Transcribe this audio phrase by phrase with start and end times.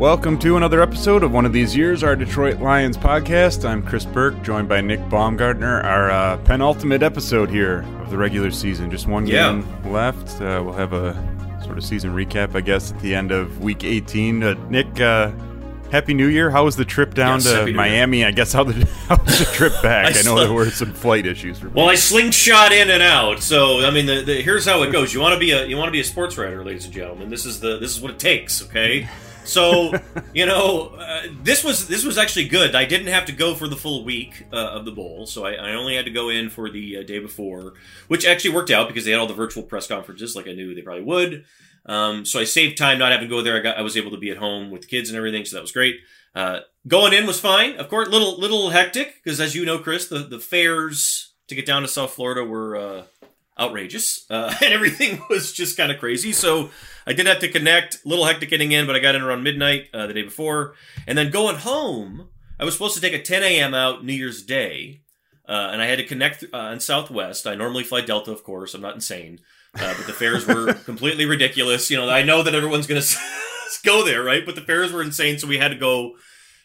[0.00, 3.68] Welcome to another episode of one of these years, our Detroit Lions podcast.
[3.68, 5.82] I'm Chris Burke, joined by Nick Baumgartner.
[5.82, 8.90] Our uh, penultimate episode here of the regular season.
[8.90, 9.52] Just one Yeah.
[9.52, 10.40] game left.
[10.40, 11.12] Uh, we'll have a
[11.62, 14.42] sort of season recap, I guess, at the end of Week 18.
[14.42, 15.32] Uh, Nick, uh,
[15.92, 16.50] Happy New Year.
[16.50, 17.76] How was the trip down Yes, to New Year.
[17.76, 18.24] Miami?
[18.24, 18.72] I guess how the
[19.08, 20.16] how was the trip back?
[20.16, 23.42] I, I know there were some flight issues for Well, I slingshot in and out.
[23.42, 25.12] So I mean, the, the, here's how it goes.
[25.12, 27.28] You want to be a you want to be a sports writer, ladies and gentlemen.
[27.28, 28.62] This is the this is what it takes.
[28.62, 29.06] Okay.
[29.44, 29.92] So
[30.34, 32.74] you know, uh, this was this was actually good.
[32.74, 35.52] I didn't have to go for the full week uh, of the bowl, so I,
[35.52, 37.74] I only had to go in for the uh, day before,
[38.08, 40.74] which actually worked out because they had all the virtual press conferences, like I knew
[40.74, 41.44] they probably would.
[41.86, 43.56] Um, so I saved time not having to go there.
[43.56, 45.56] I got I was able to be at home with the kids and everything, so
[45.56, 45.96] that was great.
[46.34, 47.76] Uh, going in was fine.
[47.76, 51.66] Of course, little little hectic because, as you know, Chris, the the fares to get
[51.66, 53.02] down to South Florida were uh,
[53.60, 56.32] outrageous, uh, and everything was just kind of crazy.
[56.32, 56.70] So
[57.06, 57.96] I did have to connect.
[58.04, 60.74] A little hectic getting in, but I got in around midnight uh, the day before,
[61.06, 62.28] and then going home.
[62.58, 63.72] I was supposed to take a 10 a.m.
[63.72, 65.00] out New Year's Day,
[65.48, 67.46] uh, and I had to connect uh, on Southwest.
[67.46, 68.74] I normally fly Delta, of course.
[68.74, 69.40] I'm not insane,
[69.74, 71.90] uh, but the fares were completely ridiculous.
[71.90, 73.16] You know, I know that everyone's going to
[73.82, 74.44] go there, right?
[74.44, 76.16] But the fares were insane, so we had to go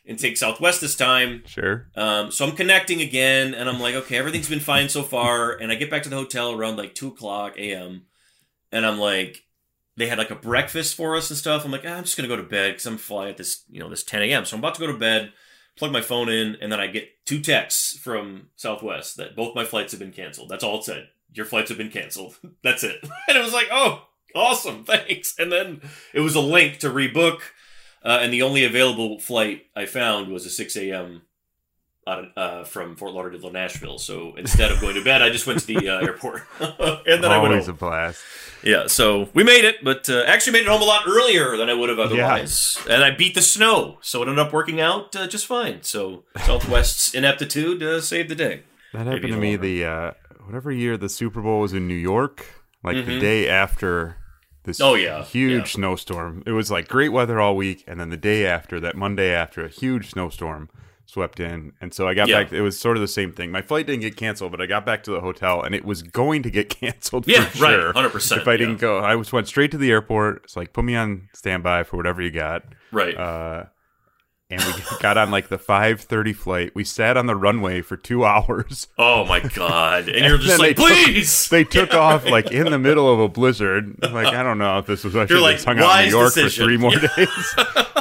[0.08, 1.44] and take Southwest this time.
[1.46, 1.88] Sure.
[1.96, 5.54] Um, so I'm connecting again, and I'm like, okay, everything's been fine so far.
[5.54, 8.06] And I get back to the hotel around like two o'clock a.m.
[8.72, 9.44] And I'm like,
[9.98, 11.66] they had like a breakfast for us and stuff.
[11.66, 13.80] I'm like, ah, I'm just gonna go to bed because I'm flying at this, you
[13.80, 14.46] know, this 10 a.m.
[14.46, 15.32] So I'm about to go to bed,
[15.78, 19.66] plug my phone in, and then I get two texts from Southwest that both my
[19.66, 20.50] flights have been canceled.
[20.50, 21.08] That's all it said.
[21.34, 22.38] Your flights have been canceled.
[22.64, 22.98] That's it.
[23.28, 25.36] And it was like, oh, awesome, thanks.
[25.40, 25.82] And then
[26.14, 27.40] it was a link to rebook.
[28.06, 31.24] Uh, and the only available flight I found was a 6 a.m.
[32.08, 33.98] Uh, from Fort Lauderdale to Nashville.
[33.98, 37.32] So instead of going to bed, I just went to the uh, airport, and then
[37.32, 38.22] I went Always a blast.
[38.62, 41.68] Yeah, so we made it, but uh, actually made it home a lot earlier than
[41.68, 42.78] I would have otherwise.
[42.88, 45.82] And I beat the snow, so it ended up working out uh, just fine.
[45.82, 48.62] So Southwest's ineptitude uh, saved the day.
[48.94, 50.12] That Maybe happened to me the uh,
[50.46, 52.46] whatever year the Super Bowl was in New York,
[52.84, 53.20] like the Mhm.
[53.20, 54.18] day after
[54.66, 55.64] this Oh, yeah, huge yeah.
[55.64, 56.44] snowstorm.
[56.46, 59.64] It was like great weather all week, and then the day after, that Monday after,
[59.64, 60.70] a huge snowstorm
[61.08, 62.44] swept in, and so I got Yeah.
[62.44, 62.52] back.
[62.52, 63.52] It was sort of the same thing.
[63.52, 66.02] My flight didn't get canceled, but I got back to the hotel, and it was
[66.02, 67.28] going to get canceled.
[67.28, 67.94] Yeah, for right, sure.
[67.94, 70.42] 100%, If I didn't go, I just went straight to the airport.
[70.46, 72.64] It's like put me on standby for whatever you got.
[72.92, 73.16] Right.
[73.16, 73.66] Uh,
[74.50, 76.76] and we got on like the 5:30 flight.
[76.76, 78.88] We sat on the runway for two hours.
[78.98, 80.08] oh my god!
[80.10, 81.48] And you're just like, they took- please.
[81.50, 82.32] They took Yeah, off right.
[82.32, 83.98] like in the middle of a blizzard.
[84.16, 86.34] Like I don't know if this was I should like, hung out in New York
[86.34, 86.64] decision.
[86.64, 87.56] for three more days.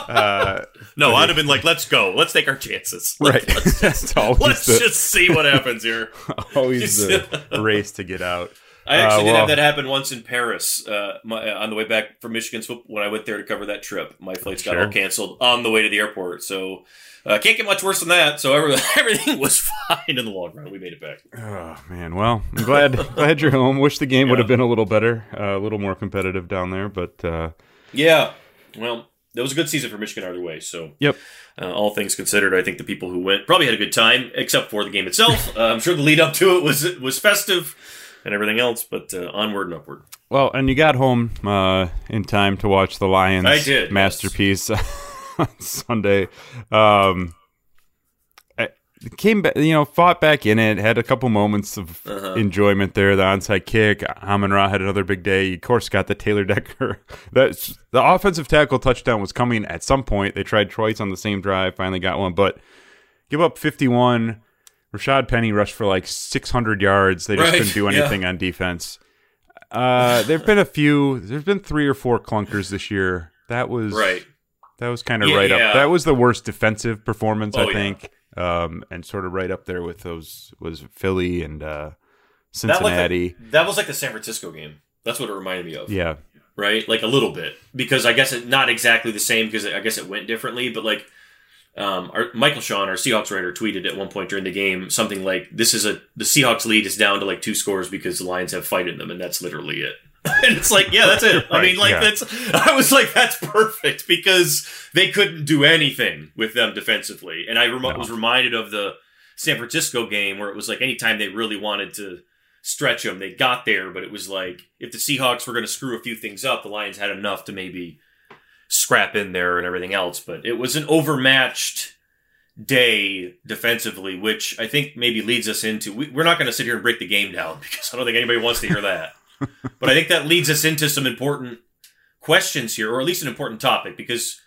[0.09, 0.65] Uh,
[0.97, 2.15] No, I'd have been like, let's go.
[2.15, 3.17] Let's take our chances.
[3.21, 3.47] right,
[3.83, 6.11] Let's, always let's the, just see what happens here.
[6.55, 8.53] always the race to get out.
[8.87, 11.71] I actually Uh, did well- have that happen once in Paris uh, my, uh, on
[11.71, 14.15] the way back from Michigan so when I went there to cover that trip.
[14.21, 14.87] My flights got Sure.
[14.87, 16.43] all canceled on the way to the airport.
[16.43, 16.85] So
[17.27, 18.41] uh, can't get much worse than that.
[18.41, 18.55] So
[18.97, 20.71] everything was fine in the long run.
[20.71, 21.21] We made it back.
[21.39, 23.79] Oh man, well I'm glad glad you're home.
[23.79, 26.71] Wish the game would have been a little better, uh, a little more competitive down
[26.71, 27.51] there, but uh,
[27.93, 28.33] Yeah.
[28.77, 30.61] Well, that was a good season for Michigan either way.
[30.61, 31.17] So yep.
[31.61, 34.31] uh, all things considered, I think the people who went probably had a good time,
[34.35, 35.57] except for the game itself.
[35.57, 37.75] uh, I'm sure the lead up to it was was festive
[38.25, 38.85] and everything else.
[38.85, 40.03] But uh, onward and upward.
[40.31, 43.91] Well, and you got home uh, in time to watch the Lions I did, yes.
[43.93, 44.71] masterpiece
[45.39, 46.29] on Sunday.
[46.73, 47.35] Um,
[49.19, 50.79] came back, you know, fought back in it.
[50.79, 52.35] Had a couple moments of Uh-huh.
[52.35, 53.15] enjoyment there.
[53.17, 54.03] The onside kick.
[54.23, 55.55] Amon Ra had another big day.
[55.55, 57.01] Of course, got the Taylor Decker.
[57.33, 60.35] That's the offensive tackle touchdown was coming at some point.
[60.35, 61.77] They tried twice on the same drive.
[61.77, 62.59] Finally got one, but
[63.31, 64.41] give up fifty-one.
[64.95, 67.27] Rashad Penny rushed for like 600 yards.
[67.27, 67.99] They just Right, couldn't do yeah.
[68.01, 68.99] anything on defense.
[69.71, 71.21] Uh, there've been a few.
[71.21, 73.33] There's been three or four clunkers this year.
[73.49, 74.25] That was Right.
[74.79, 75.57] That was kind of Yeah, right yeah.
[75.69, 75.75] up.
[75.75, 77.73] That was the worst defensive performance, I Oh, yeah.
[77.73, 81.95] think, um, and sort of right up there with those was Philly and uh, That,
[82.83, 83.29] like Cincinnati.
[83.41, 84.77] the, that was like the San Francisco game.
[85.05, 85.91] That's what it reminded me of.
[85.91, 86.17] yeah,
[86.57, 86.87] right?
[86.89, 89.99] Like a little bit because I guess it not exactly the same because I guess
[89.99, 91.05] it went differently, but like
[91.77, 95.49] um, our, Michael-Shawn, our Seahawks writer, tweeted at one point during the game something like,
[95.53, 98.53] "This is a the Seahawks lead is down to like two scores because the Lions
[98.53, 99.95] have fight in them, and that's literally it."
[100.25, 101.45] and it's like, yeah, that's it.
[101.51, 102.01] I mean, like yeah.
[102.01, 102.23] that's.
[102.55, 107.67] I was like, that's perfect because they couldn't do anything with them defensively, and I
[107.67, 107.99] rem- No.
[107.99, 108.95] was reminded of the
[109.37, 112.21] San Francisco game where it was like anytime they really wanted to
[112.63, 115.71] stretch them, they got there, but it was like if the Seahawks were going to
[115.71, 117.99] screw a few things up, the Lions had enough to maybe
[118.69, 120.21] scrap in there and everything else.
[120.21, 121.93] But it was an overmatched
[122.63, 125.93] day defensively, which I think maybe leads us into.
[125.93, 128.07] We, we're not going to sit here and break the game down because I don't
[128.07, 129.13] think anybody wants to hear that.
[129.81, 131.59] but I think that leads us into some important
[132.21, 134.41] questions here, or at least an important topic, because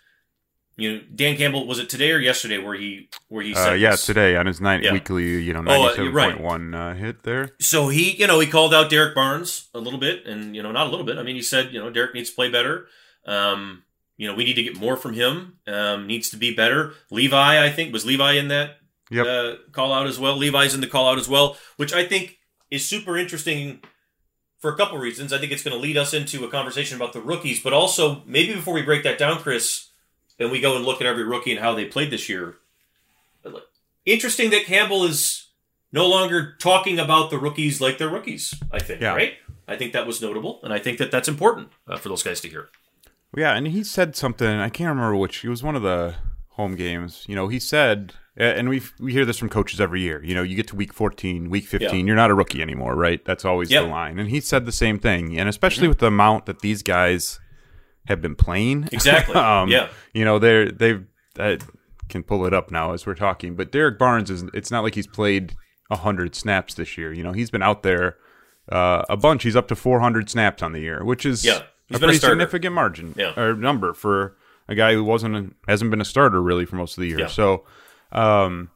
[0.76, 3.80] you know, Dan Campbell was it today or yesterday where he where he Uh, said
[3.80, 4.06] yeah, this?
[4.06, 4.92] today on his nine Yeah.
[4.92, 6.30] weekly, you know, ninety seven oh, uh, right.
[6.34, 7.50] point one uh, hit there.
[7.60, 10.70] So he, you know, he called out Derrick Barnes a little bit, and you know,
[10.72, 11.18] not a little bit.
[11.18, 12.86] I mean, he said, you know, Derrick needs to play better.
[13.26, 13.82] Um,
[14.18, 15.58] you know, we need to get more from him.
[15.66, 16.92] Um, needs to be better.
[17.10, 18.76] Levi, I think, was Levi in that
[19.10, 19.26] Yep.
[19.26, 20.36] uh, call out as well.
[20.36, 22.36] Levi's in the call out as well, which I think
[22.70, 23.80] is super interesting
[24.58, 25.32] for a couple reasons.
[25.32, 28.22] I think it's going to lead us into a conversation about the rookies, but also
[28.26, 29.88] maybe before we break that down, Chris,
[30.38, 32.56] and we go and look at every rookie and how they played this year.
[34.04, 35.48] Interesting that Campbell is
[35.92, 38.54] no longer talking about the rookies like they're rookies.
[38.72, 39.14] I think, Yeah.
[39.14, 39.34] right?
[39.66, 42.40] I think that was notable, and I think that that's important uh, for those guys
[42.40, 42.70] to hear.
[43.36, 44.48] Yeah, and he said something.
[44.48, 45.44] I can't remember which.
[45.44, 46.14] It was one of the
[46.50, 47.24] home games.
[47.28, 50.22] You know, he said, and we we hear this from coaches every year.
[50.24, 53.24] You know, you get to week fourteen, week fifteen, you're not a rookie anymore, right?
[53.24, 53.82] That's always Yep.
[53.84, 54.18] the line.
[54.18, 55.38] And he said the same thing.
[55.38, 57.38] And especially with the amount that these guys
[58.06, 59.34] have been playing, Exactly.
[59.36, 59.88] um, Yeah.
[60.14, 61.04] You know, they're they've
[61.38, 61.58] I
[62.08, 63.54] can pull it up now as we're talking.
[63.54, 64.44] But Derrick Barnes is.
[64.54, 65.54] It's not like he's played
[65.90, 67.12] hundred snaps this year.
[67.12, 68.16] You know, he's been out there.
[68.70, 69.42] Uh, a bunch.
[69.44, 71.62] He's up to 400 snaps on the year, which is Yeah.
[71.88, 73.38] He's a been a pretty significant margin Yeah.
[73.38, 74.36] or number for
[74.68, 77.20] a guy who wasn't a, hasn't been a starter really for most of the year.
[77.20, 77.26] Yeah.
[77.28, 77.64] So,
[78.12, 78.70] um,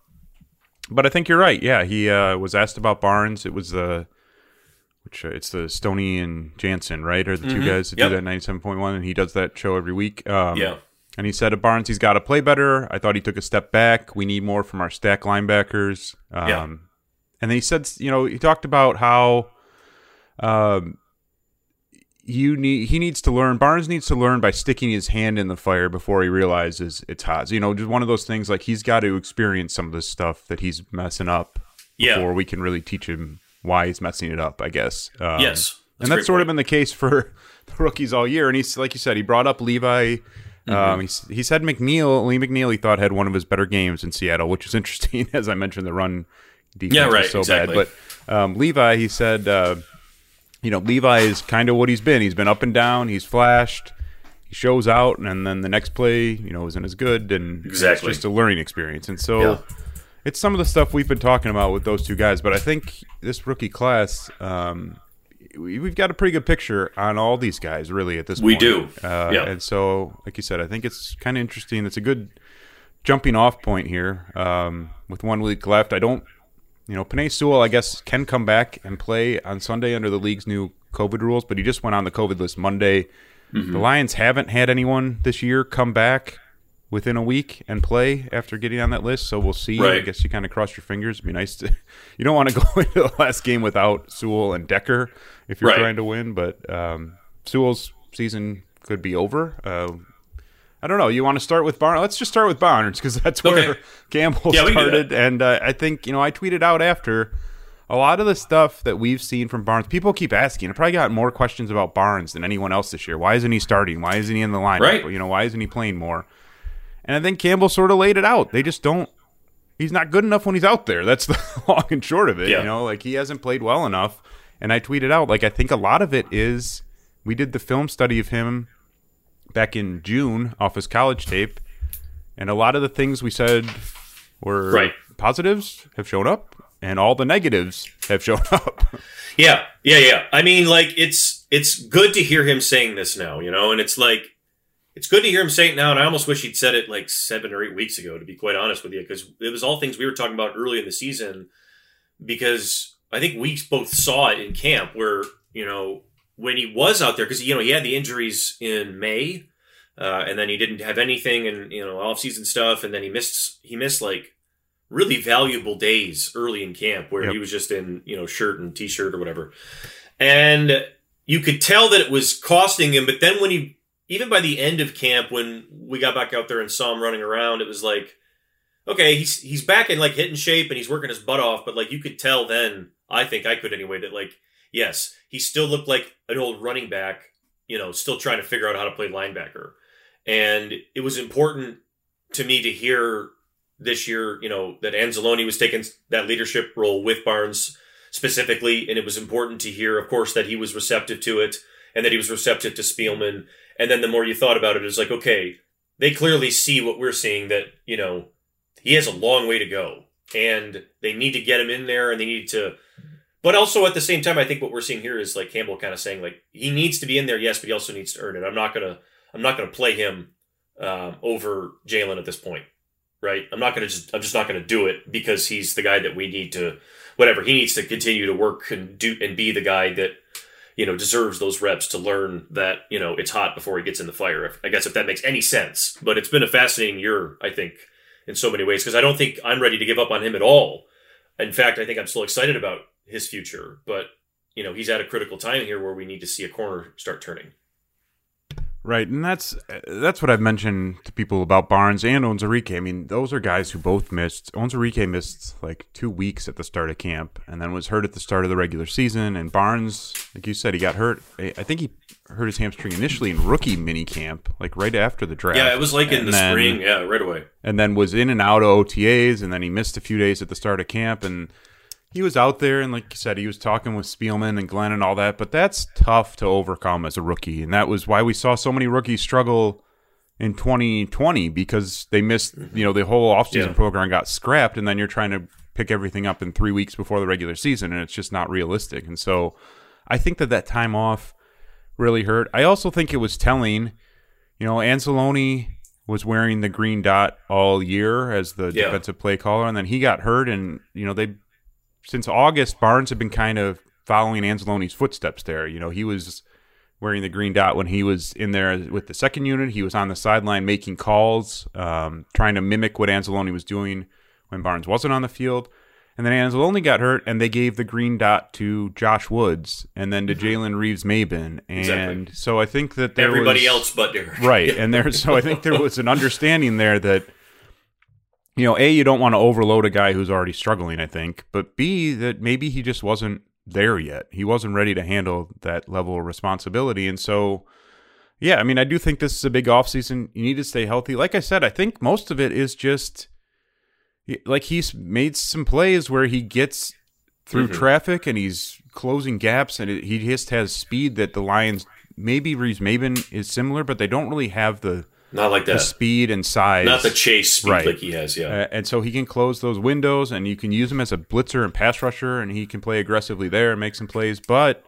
[0.90, 1.62] but I think you're right.
[1.62, 3.44] Yeah, he uh, was asked about Barnes.
[3.46, 4.06] It was the
[5.04, 7.26] which uh, it's the Stoney and Jansen, right?
[7.28, 8.12] Are the two guys that Mm-hmm.
[8.14, 8.22] Yep.
[8.22, 10.28] do that 97.1, and he does that show every week.
[10.28, 10.76] Um, Yeah.
[11.18, 12.90] And he said of Barnes, he's got to play better.
[12.90, 14.16] I thought he took a step back.
[14.16, 16.14] We need more from our stack linebackers.
[16.32, 16.62] Um, Yeah.
[16.64, 19.50] And then he said, you know, he talked about how
[20.40, 20.96] um,
[22.24, 23.56] you need he needs to learn.
[23.58, 27.24] Barnes needs to learn by sticking his hand in the fire before he realizes it's
[27.24, 27.48] hot.
[27.48, 29.92] So, you know, just one of those things like he's got to experience some of
[29.92, 31.58] this stuff that he's messing up
[31.98, 32.16] Yeah.
[32.16, 34.62] before we can really teach him why he's messing it up.
[34.62, 35.10] I guess.
[35.20, 35.80] Um, Yes.
[36.00, 37.32] and that's sort of been the case for
[37.66, 38.48] the rookies all year.
[38.48, 40.16] And he's like you said, he brought up Levi.
[40.68, 40.72] Mm-hmm.
[40.72, 44.04] Um, he, he said McNeill, Lee McNeill, he thought had one of his better games
[44.04, 45.28] in Seattle, which is interesting.
[45.32, 46.24] As I mentioned, the run
[46.78, 47.74] defense Yeah, was so exactly.
[47.76, 47.88] bad.
[48.28, 49.76] But um, Levi, he said, uh,
[50.62, 52.22] you know, Levi is kind of what he's been.
[52.22, 53.08] He's been up and down.
[53.08, 53.92] He's flashed.
[54.48, 57.32] He shows out, and then the next play, you know, isn't as good.
[57.32, 58.08] And Exactly.
[58.10, 59.08] it's just a learning experience.
[59.08, 59.58] And so Yeah.
[60.24, 62.40] it's some of the stuff we've been talking about with those two guys.
[62.40, 64.96] But I think this rookie class, um,
[65.58, 68.52] we, we've got a pretty good picture on all these guys, really, at this We
[68.54, 68.60] point.
[68.60, 68.88] do.
[69.02, 69.44] Uh, Yeah.
[69.44, 71.84] And so, like you said, I think it's kind of interesting.
[71.86, 72.28] It's a good
[73.04, 75.92] jumping off point here um, with one week left.
[75.92, 76.22] I don't,
[76.88, 80.18] you know, Penei Sewell, I guess, can come back and play on Sunday under the
[80.18, 83.04] league's new COVID rules, but he just went on the COVID list Monday.
[83.52, 83.72] Mm-hmm.
[83.72, 86.38] The Lions haven't had anyone this year come back
[86.90, 89.80] within a week and play after getting on that list, so we'll see.
[89.80, 91.16] I guess you kind of cross your fingers.
[91.16, 91.74] It'd be nice to.
[92.18, 95.10] You don't want to go into the last game without Sewell and Decker
[95.48, 95.78] if you're Right.
[95.78, 99.54] trying to win, but um, Sewell's season could be over.
[99.64, 99.92] Uh,
[100.82, 101.08] I don't know.
[101.08, 102.00] You want to start with Barnes?
[102.00, 103.80] Let's just start with Barnes because that's where Okay.
[104.10, 105.12] Campbell Yeah, we can do started.
[105.12, 107.32] And uh, I think you know I tweeted out after
[107.88, 109.86] a lot of the stuff that we've seen from Barnes.
[109.86, 110.70] People keep asking.
[110.70, 113.16] I probably got more questions about Barnes than anyone else this year.
[113.18, 114.00] Why isn't he starting?
[114.00, 114.80] Why isn't he in the lineup?
[114.80, 115.04] Right.
[115.04, 116.26] You know, why isn't he playing more?
[117.04, 118.50] And I think Campbell sort of laid it out.
[118.50, 119.08] They just don't.
[119.78, 121.04] He's not good enough when he's out there.
[121.04, 121.38] That's the
[121.68, 122.48] long and short of it.
[122.48, 122.58] Yeah.
[122.60, 124.22] You know, like he hasn't played well enough.
[124.60, 126.82] And I tweeted out like I think a lot of it is
[127.24, 128.68] we did the film study of him
[129.52, 131.60] back in June off his college tape,
[132.36, 133.66] and a lot of the things we said
[134.40, 134.92] were Right.
[135.16, 138.84] positives have shown up, and all the negatives have shown up.
[139.36, 140.22] Yeah, yeah, yeah.
[140.32, 143.80] I mean, like it's it's good to hear him saying this now, you know, and
[143.80, 144.24] it's like
[144.94, 145.90] it's good to hear him say it now.
[145.90, 148.34] And I almost wish he'd said it like seven or eight weeks ago, to be
[148.34, 150.84] quite honest with you, because it was all things we were talking about early in
[150.84, 151.48] the season.
[152.24, 156.02] Because I think we both saw it in camp, where you know
[156.42, 159.44] when he was out there, because you know he had the injuries in May,
[159.96, 163.02] uh, and then he didn't have anything, and you know off season stuff, and then
[163.02, 164.34] he missed he missed like
[164.90, 167.32] really valuable days early in camp where Yep.
[167.32, 169.50] he was just in you know shirt and t-shirt or whatever
[170.20, 170.84] and
[171.24, 174.58] you could tell that it was costing him but then when he even by the
[174.58, 177.66] end of camp when we got back out there and saw him running around it
[177.66, 178.16] was like
[178.86, 181.74] okay he's he's back in like hitting shape and he's working his butt off but
[181.74, 184.32] like you could tell then i think i could anyway that like
[184.72, 187.22] yes he still looked like an old running back
[187.72, 189.72] you know still trying to figure out how to play linebacker.
[190.26, 191.78] And it was important
[192.34, 193.30] to me to hear
[193.78, 197.76] this year, you know, that Anzalone was taking that leadership role with Barnes
[198.10, 201.56] specifically, and it was important to hear, of course, that he was receptive to it
[201.94, 203.46] and that he was receptive to Spielman.
[203.78, 205.56] And then the more you thought about it, it's like, okay,
[205.98, 208.26] they clearly see what we're seeing that, you know,
[208.82, 210.04] he has a long way to go.
[210.34, 212.74] And they need to get him in there and they need to
[213.42, 215.76] but also at the same time, I think what we're seeing here is like Campbell
[215.76, 218.12] kind of saying like he needs to be in there, yes, but he also needs
[218.14, 218.44] to earn it.
[218.44, 218.98] I'm not gonna
[219.34, 220.30] I'm not gonna play him
[220.80, 222.64] um, over Jalen at this point,
[223.20, 223.46] right?
[223.52, 226.16] I'm not to just I'm just not to do it because he's the guy that
[226.16, 226.78] we need to
[227.16, 230.12] whatever he needs to continue to work and do and be the guy that
[230.76, 234.00] you know deserves those reps to learn that you know it's hot before he gets
[234.00, 234.52] in the fire.
[234.62, 237.74] I guess if that makes any sense, but it's been a fascinating year, I think,
[238.26, 240.34] in so many ways because I don't think I'm ready to give up on him
[240.34, 240.84] at all.
[241.38, 242.80] In fact, I think I'm still excited about
[243.12, 244.06] his future, but
[244.54, 246.94] you know he's at a critical time here where we need to see a corner
[246.96, 247.52] start turning.
[248.84, 252.76] Right, and that's that's what I've mentioned to people about Barnes and Onwuzurike.
[252.76, 254.52] I mean, those are guys who both missed.
[254.54, 258.12] Onwuzurike missed like two weeks at the start of camp, and then was hurt at
[258.12, 259.36] the start of the regular season.
[259.36, 261.22] And Barnes, like you said, he got hurt.
[261.38, 261.90] I think he
[262.28, 265.58] hurt his hamstring initially in rookie mini camp, like right after the draft.
[265.58, 266.80] Yeah, it was like in the then, spring.
[266.80, 267.44] Yeah, right away.
[267.62, 270.42] And then was in and out of OTAs, and then he missed a few days
[270.42, 271.52] at the start of camp, and
[272.12, 274.92] he was out there and like you said he was talking with Spielman and Glenn
[274.92, 278.22] and all that but that's tough to overcome as a rookie and that was why
[278.22, 279.82] we saw so many rookies struggle
[280.38, 282.76] in 2020 because they missed mm-hmm.
[282.76, 283.72] you know the whole offseason yeah.
[283.72, 287.20] program got scrapped and then you're trying to pick everything up in 3 weeks before
[287.20, 289.54] the regular season and it's just not realistic and so
[290.08, 291.34] I think that that time off
[291.96, 293.92] really hurt I also think it was telling
[294.58, 295.68] you know Anzalone
[296.06, 298.86] was wearing the green dot all year as the yeah.
[298.86, 301.36] defensive play caller and then he got hurt and you know they
[302.06, 305.66] since August, Barnes had been kind of following Anzalone's footsteps there.
[305.66, 306.42] You know, he was
[307.00, 309.70] wearing the green dot when he was in there with the second unit.
[309.70, 314.06] He was on the sideline making calls, um, trying to mimic what Anzalone was doing
[314.48, 315.68] when Barnes wasn't on the field.
[316.16, 320.12] And then Anzalone got hurt, and they gave the green dot to Josh Woods, and
[320.12, 320.46] then to mm-hmm.
[320.46, 322.34] Jalen Reeves Maybin, and exactly.
[322.34, 324.68] so I think that everybody was, else but Derrick, right?
[324.76, 327.24] And there, so I think there was an understanding there that
[328.56, 331.44] you know, A, you don't want to overload a guy who's already struggling, I think,
[331.52, 334.26] but B, that maybe he just wasn't there yet.
[334.30, 337.08] He wasn't ready to handle that level of responsibility.
[337.08, 337.64] And so,
[338.40, 340.28] yeah, I mean, I do think this is a big offseason.
[340.34, 341.16] You need to stay healthy.
[341.16, 343.28] Like I said, I think most of it is just
[344.44, 346.94] like he's made some plays where he gets
[347.46, 347.78] through mm-hmm.
[347.78, 352.54] traffic and he's closing gaps and it, he just has speed that the Lions maybe
[352.54, 355.74] Reeves Maybin is similar, but they don't really have the not like that.
[355.74, 356.86] The speed and size.
[356.86, 357.86] Not the chase speed right.
[357.86, 358.48] like he has, yeah.
[358.48, 361.16] Uh, and so he can close those windows, and you can use him as a
[361.16, 364.40] blitzer and pass rusher, and he can play aggressively there and make some plays.
[364.40, 364.84] But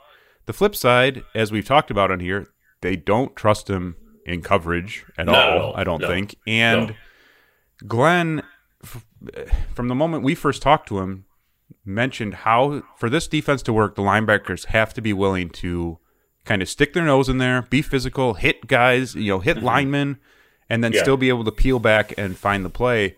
[0.46, 2.48] the flip side, as we've talked about on here,
[2.80, 3.96] they don't trust him
[4.26, 6.08] in coverage at, all, at all, I don't no.
[6.08, 6.36] think.
[6.46, 6.94] And no.
[7.86, 8.42] Glenn,
[9.74, 11.24] from the moment we first talked to him,
[11.84, 15.98] mentioned how for this defense to work, the linebackers have to be willing to
[16.44, 19.66] kind of stick their nose in there, be physical, hit guys, you know, hit mm-hmm.
[19.66, 20.18] linemen,
[20.68, 21.02] and then yeah.
[21.02, 23.16] still be able to peel back and find the play.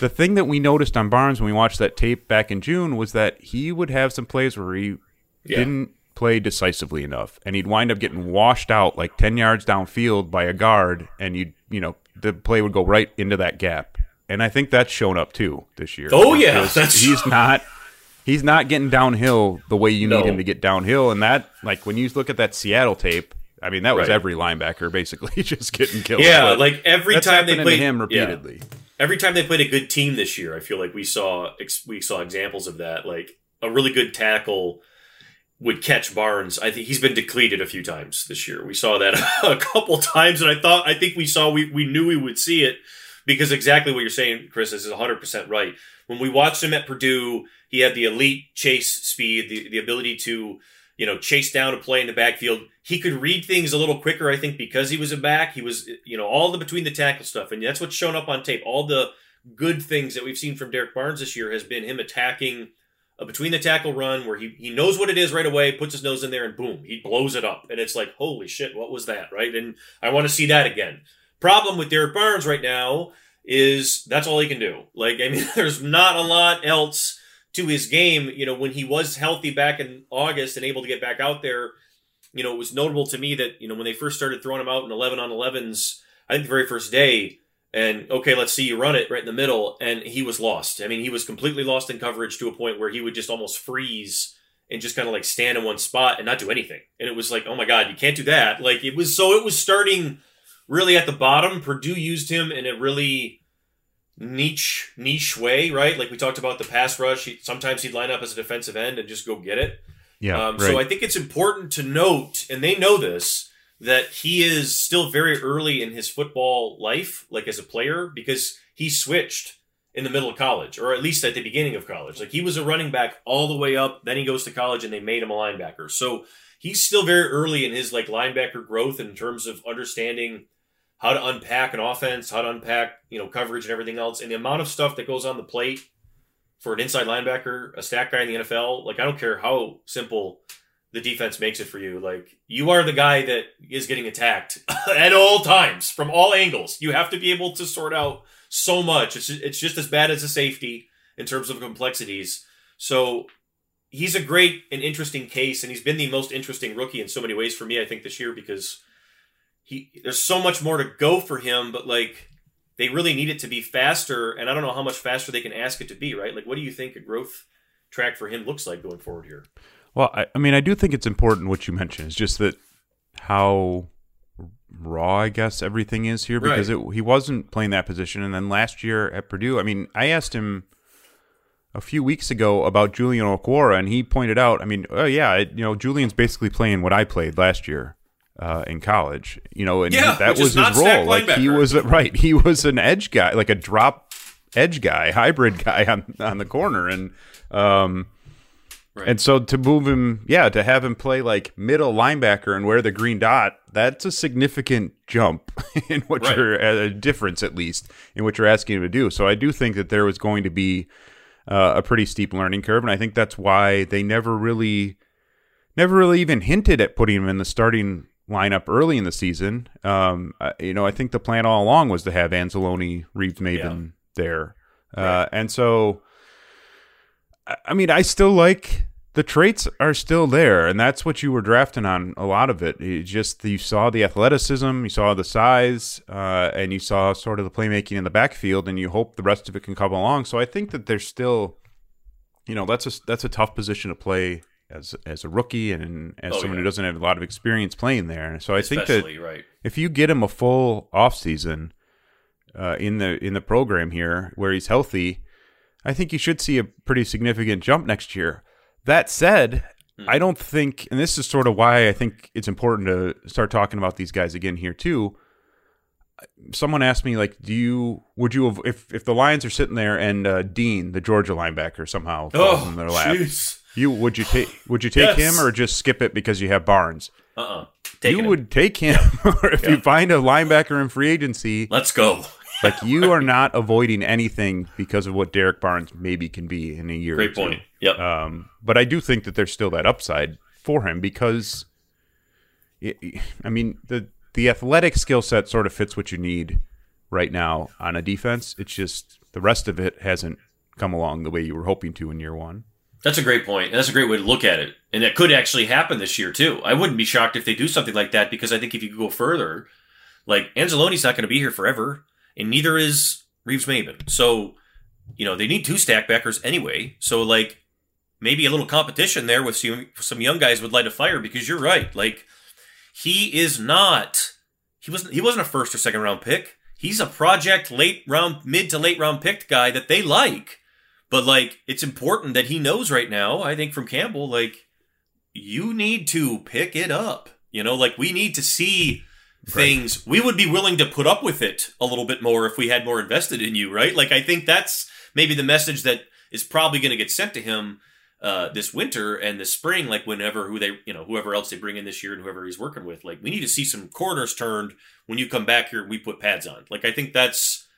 [0.00, 2.96] The thing that we noticed on Barnes when we watched that tape back in June
[2.96, 4.96] was that he would have some plays where he
[5.44, 5.58] yeah.
[5.58, 10.30] didn't play decisively enough, and he'd wind up getting washed out like ten yards downfield
[10.30, 13.98] by a guard, and you you know the play would go right into that gap.
[14.28, 16.08] And I think that's shown up too this year.
[16.12, 17.62] Oh yeah, that's he's not
[18.24, 21.10] he's not getting downhill the way you need him to get downhill.
[21.10, 24.14] And that, like, when you look at that Seattle tape, I mean, that was right.
[24.14, 26.22] every linebacker basically just getting killed.
[26.22, 28.58] Yeah, like every time they played him repeatedly.
[28.58, 28.78] Yeah.
[28.98, 31.52] Every time they played a good team this year, I feel like we saw
[31.86, 33.06] we saw examples of that.
[33.06, 33.30] Like
[33.62, 34.82] a really good tackle
[35.60, 36.58] would catch Barnes.
[36.58, 38.64] I think he's been depleted a few times this year.
[38.64, 41.86] We saw that a couple times, and I thought I think we saw we we
[41.86, 42.76] knew we would see it
[43.24, 45.74] because exactly what you're saying, Chris, is 100 percent right.
[46.06, 50.16] When we watched him at Purdue, he had the elite chase speed, the, the ability
[50.16, 50.58] to,
[50.96, 52.62] you know, chase down a play in the backfield.
[52.82, 55.54] He could read things a little quicker, I think, because he was a back.
[55.54, 57.52] He was, you know, all the between the tackle stuff.
[57.52, 58.62] And that's what's shown up on tape.
[58.64, 59.10] All the
[59.54, 62.68] good things that we've seen from Derrick Barnes this year has been him attacking
[63.18, 65.92] a between the tackle run where he, he knows what it is right away, puts
[65.92, 67.66] his nose in there, and boom, he blows it up.
[67.70, 69.54] And it's like, holy shit, what was that, right?
[69.54, 71.02] And I want to see that again.
[71.40, 73.12] Problem with Derrick Barnes right now
[73.44, 74.84] is that's all he can do.
[74.94, 77.18] Like, I mean, there's not a lot else
[77.54, 80.88] to his game, you know, when he was healthy back in August and able to
[80.88, 81.70] get back out there,
[82.32, 84.60] you know, it was notable to me that, you know, when they first started throwing
[84.60, 87.38] him out in 11 on 11s, I think the very first day,
[87.72, 90.82] and okay, let's see you run it right in the middle, and he was lost.
[90.82, 93.30] I mean, he was completely lost in coverage to a point where he would just
[93.30, 94.34] almost freeze
[94.70, 96.80] and just kind of like stand in one spot and not do anything.
[96.98, 98.60] And it was like, oh my God, you can't do that.
[98.60, 100.18] Like it was so it was starting
[100.68, 101.60] really at the bottom.
[101.60, 103.40] Purdue used him in a really
[104.16, 105.98] niche niche way, right?
[105.98, 107.24] Like we talked about the pass rush.
[107.24, 109.80] He, sometimes he'd line up as a defensive end and just go get it.
[110.20, 110.48] Yeah.
[110.48, 110.70] Um, right.
[110.70, 115.10] So I think it's important to note, and they know this, that he is still
[115.10, 119.58] very early in his football life, like as a player, because he switched
[119.92, 122.18] in the middle of college, or at least at the beginning of college.
[122.18, 124.82] Like he was a running back all the way up, then he goes to college
[124.82, 125.90] and they made him a linebacker.
[125.90, 126.24] So
[126.58, 130.46] he's still very early in his like linebacker growth in terms of understanding
[130.98, 134.30] how to unpack an offense, how to unpack you know coverage and everything else, and
[134.30, 135.80] the amount of stuff that goes on the plate
[136.58, 138.84] for an inside linebacker, a stack guy in the NFL.
[138.84, 140.40] Like I don't care how simple
[140.92, 142.00] the defense makes it for you.
[142.00, 144.58] Like you are the guy that is getting attacked
[144.96, 146.78] at all times from all angles.
[146.80, 149.16] You have to be able to sort out so much.
[149.16, 152.46] It's it's just as bad as a safety in terms of complexities.
[152.76, 153.26] So
[153.90, 157.20] he's a great and interesting case, and he's been the most interesting rookie in so
[157.20, 157.80] many ways for me.
[157.80, 158.80] I think this year because
[159.64, 162.28] he there's so much more to go for him, but like
[162.76, 165.40] they really need it to be faster, and I don't know how much faster they
[165.40, 166.14] can ask it to be.
[166.14, 166.34] Right?
[166.34, 167.46] Like, what do you think a growth
[167.90, 169.44] track for him looks like going forward here?
[169.94, 172.08] Well, I, I mean, I do think it's important what you mentioned.
[172.08, 172.56] It's just that
[173.20, 173.88] how
[174.76, 176.84] raw, I guess, everything is here because Right.
[176.88, 178.22] it, he wasn't playing that position.
[178.22, 180.64] And then last year at Purdue, I mean, I asked him
[181.74, 185.34] a few weeks ago about Julian Okwara, and he pointed out, I mean, oh yeah,
[185.34, 187.96] it, you know, Julian's basically playing what I played last year
[188.38, 189.40] uh, in college.
[189.54, 191.04] You know, and Yeah, that was his role.
[191.06, 194.12] Like he was right, he was an edge guy, like a drop
[194.56, 197.12] edge guy, hybrid guy on on the corner, and
[197.50, 198.06] um.
[198.96, 199.08] Right.
[199.08, 202.80] And so to move him, yeah, to have him play like middle linebacker and wear
[202.80, 205.50] the green dot, that's a significant jump
[205.90, 206.36] in what Right.
[206.36, 209.10] you're a difference at least in what you're asking him to do.
[209.10, 210.86] So I do think that there was going to be
[211.48, 214.96] uh, a pretty steep learning curve, and I think that's why they never really,
[215.76, 219.68] never really even hinted at putting him in the starting lineup early in the season.
[219.82, 223.92] Um, you know, I think the plan all along was to have Anzalone, Reeves, Maybin
[224.16, 224.54] there,
[224.96, 226.00] uh, and so.
[227.66, 231.42] I- mean, I still like the traits are still there, and that's what you were
[231.42, 232.14] drafting on.
[232.16, 236.50] A lot of it, it just you saw the athleticism, you saw the size, uh,
[236.54, 239.48] and you saw sort of the playmaking in the backfield, and you hope the rest
[239.48, 240.24] of it can come along.
[240.24, 241.58] So I think that there's still,
[242.46, 244.42] you know, that's a that's a tough position to play
[244.74, 246.60] as as a rookie and as Oh, someone yeah.
[246.60, 248.38] who doesn't have a lot of experience playing there.
[248.40, 249.44] So I think that right.
[249.62, 251.72] if you get him a full off season
[252.58, 255.20] uh, in the in the program here where he's healthy,
[255.84, 258.42] I think you should see a pretty significant jump next year.
[258.84, 259.64] That said,
[259.96, 260.08] Hmm.
[260.08, 263.52] I don't think, and this is sort of why I think it's important to start
[263.52, 265.16] talking about these guys again here too.
[266.52, 269.76] Someone asked me, like, do you would you have if if the Lions are sitting
[269.76, 273.60] there and uh, Dean, the Georgia linebacker, somehow falls Oh, in their lap, jeez.
[273.74, 275.38] You would you take would you take Yes.
[275.38, 277.10] him or just skip it because you have Barnes?
[277.36, 277.66] Uh uh
[278.02, 282.24] you would take him, or if you find a linebacker in free agency, Let's go.
[282.62, 286.90] like you are not avoiding anything because of what Derrick Barnes maybe can be in
[286.90, 287.14] a year.
[287.16, 287.62] Great point.
[287.80, 287.98] Yep.
[287.98, 291.64] Um, but I do think that there's still that upside for him because,
[292.82, 292.94] i
[293.42, 296.60] I mean, the the athletic skill set sort of fits what you need
[297.10, 298.54] right now on a defense.
[298.58, 300.38] It's just the rest of it hasn't
[300.76, 302.64] come along the way you were hoping to in year one.
[303.04, 304.74] That's a great point, and that's a great way to look at it.
[304.90, 306.62] And that could actually happen this year too.
[306.64, 308.96] I wouldn't be shocked if they do something like that because I think if you
[308.96, 309.66] go further,
[310.26, 314.08] like Anzalone's not going to be here forever, and neither is Reeves Maybin.
[314.08, 314.54] So,
[315.16, 316.96] you know, they need two stack backers anyway.
[316.98, 317.58] So, like,
[318.20, 321.46] maybe a little competition there with some, some young guys would light a fire because
[321.46, 321.94] you're right.
[321.94, 322.24] Like,
[322.94, 324.32] he is not.
[324.80, 325.12] He wasn't.
[325.12, 326.56] He wasn't a first or second round pick.
[326.78, 330.60] He's a project late round, mid to late round picked guy that they like.
[331.14, 333.40] But like, it's important that he knows right now.
[333.40, 334.56] I think from Campbell, like,
[335.32, 337.30] you need to pick it up.
[337.52, 339.04] You know, like we need to see
[339.48, 340.04] things.
[340.04, 342.66] We would be willing to put up with it a little bit more if we
[342.66, 343.94] had more invested in you, right?
[343.94, 346.00] Like, I think that's maybe the message that
[346.32, 347.78] is probably going to get sent to him
[348.20, 349.86] uh, this winter and this spring.
[349.86, 352.44] Like, whenever who they, you know, whoever else they bring in this year and whoever
[352.44, 354.72] he's working with, like, we need to see some corners turned
[355.06, 355.82] when you come back here.
[355.82, 356.64] and We put pads on.
[356.70, 357.68] Like, I think that's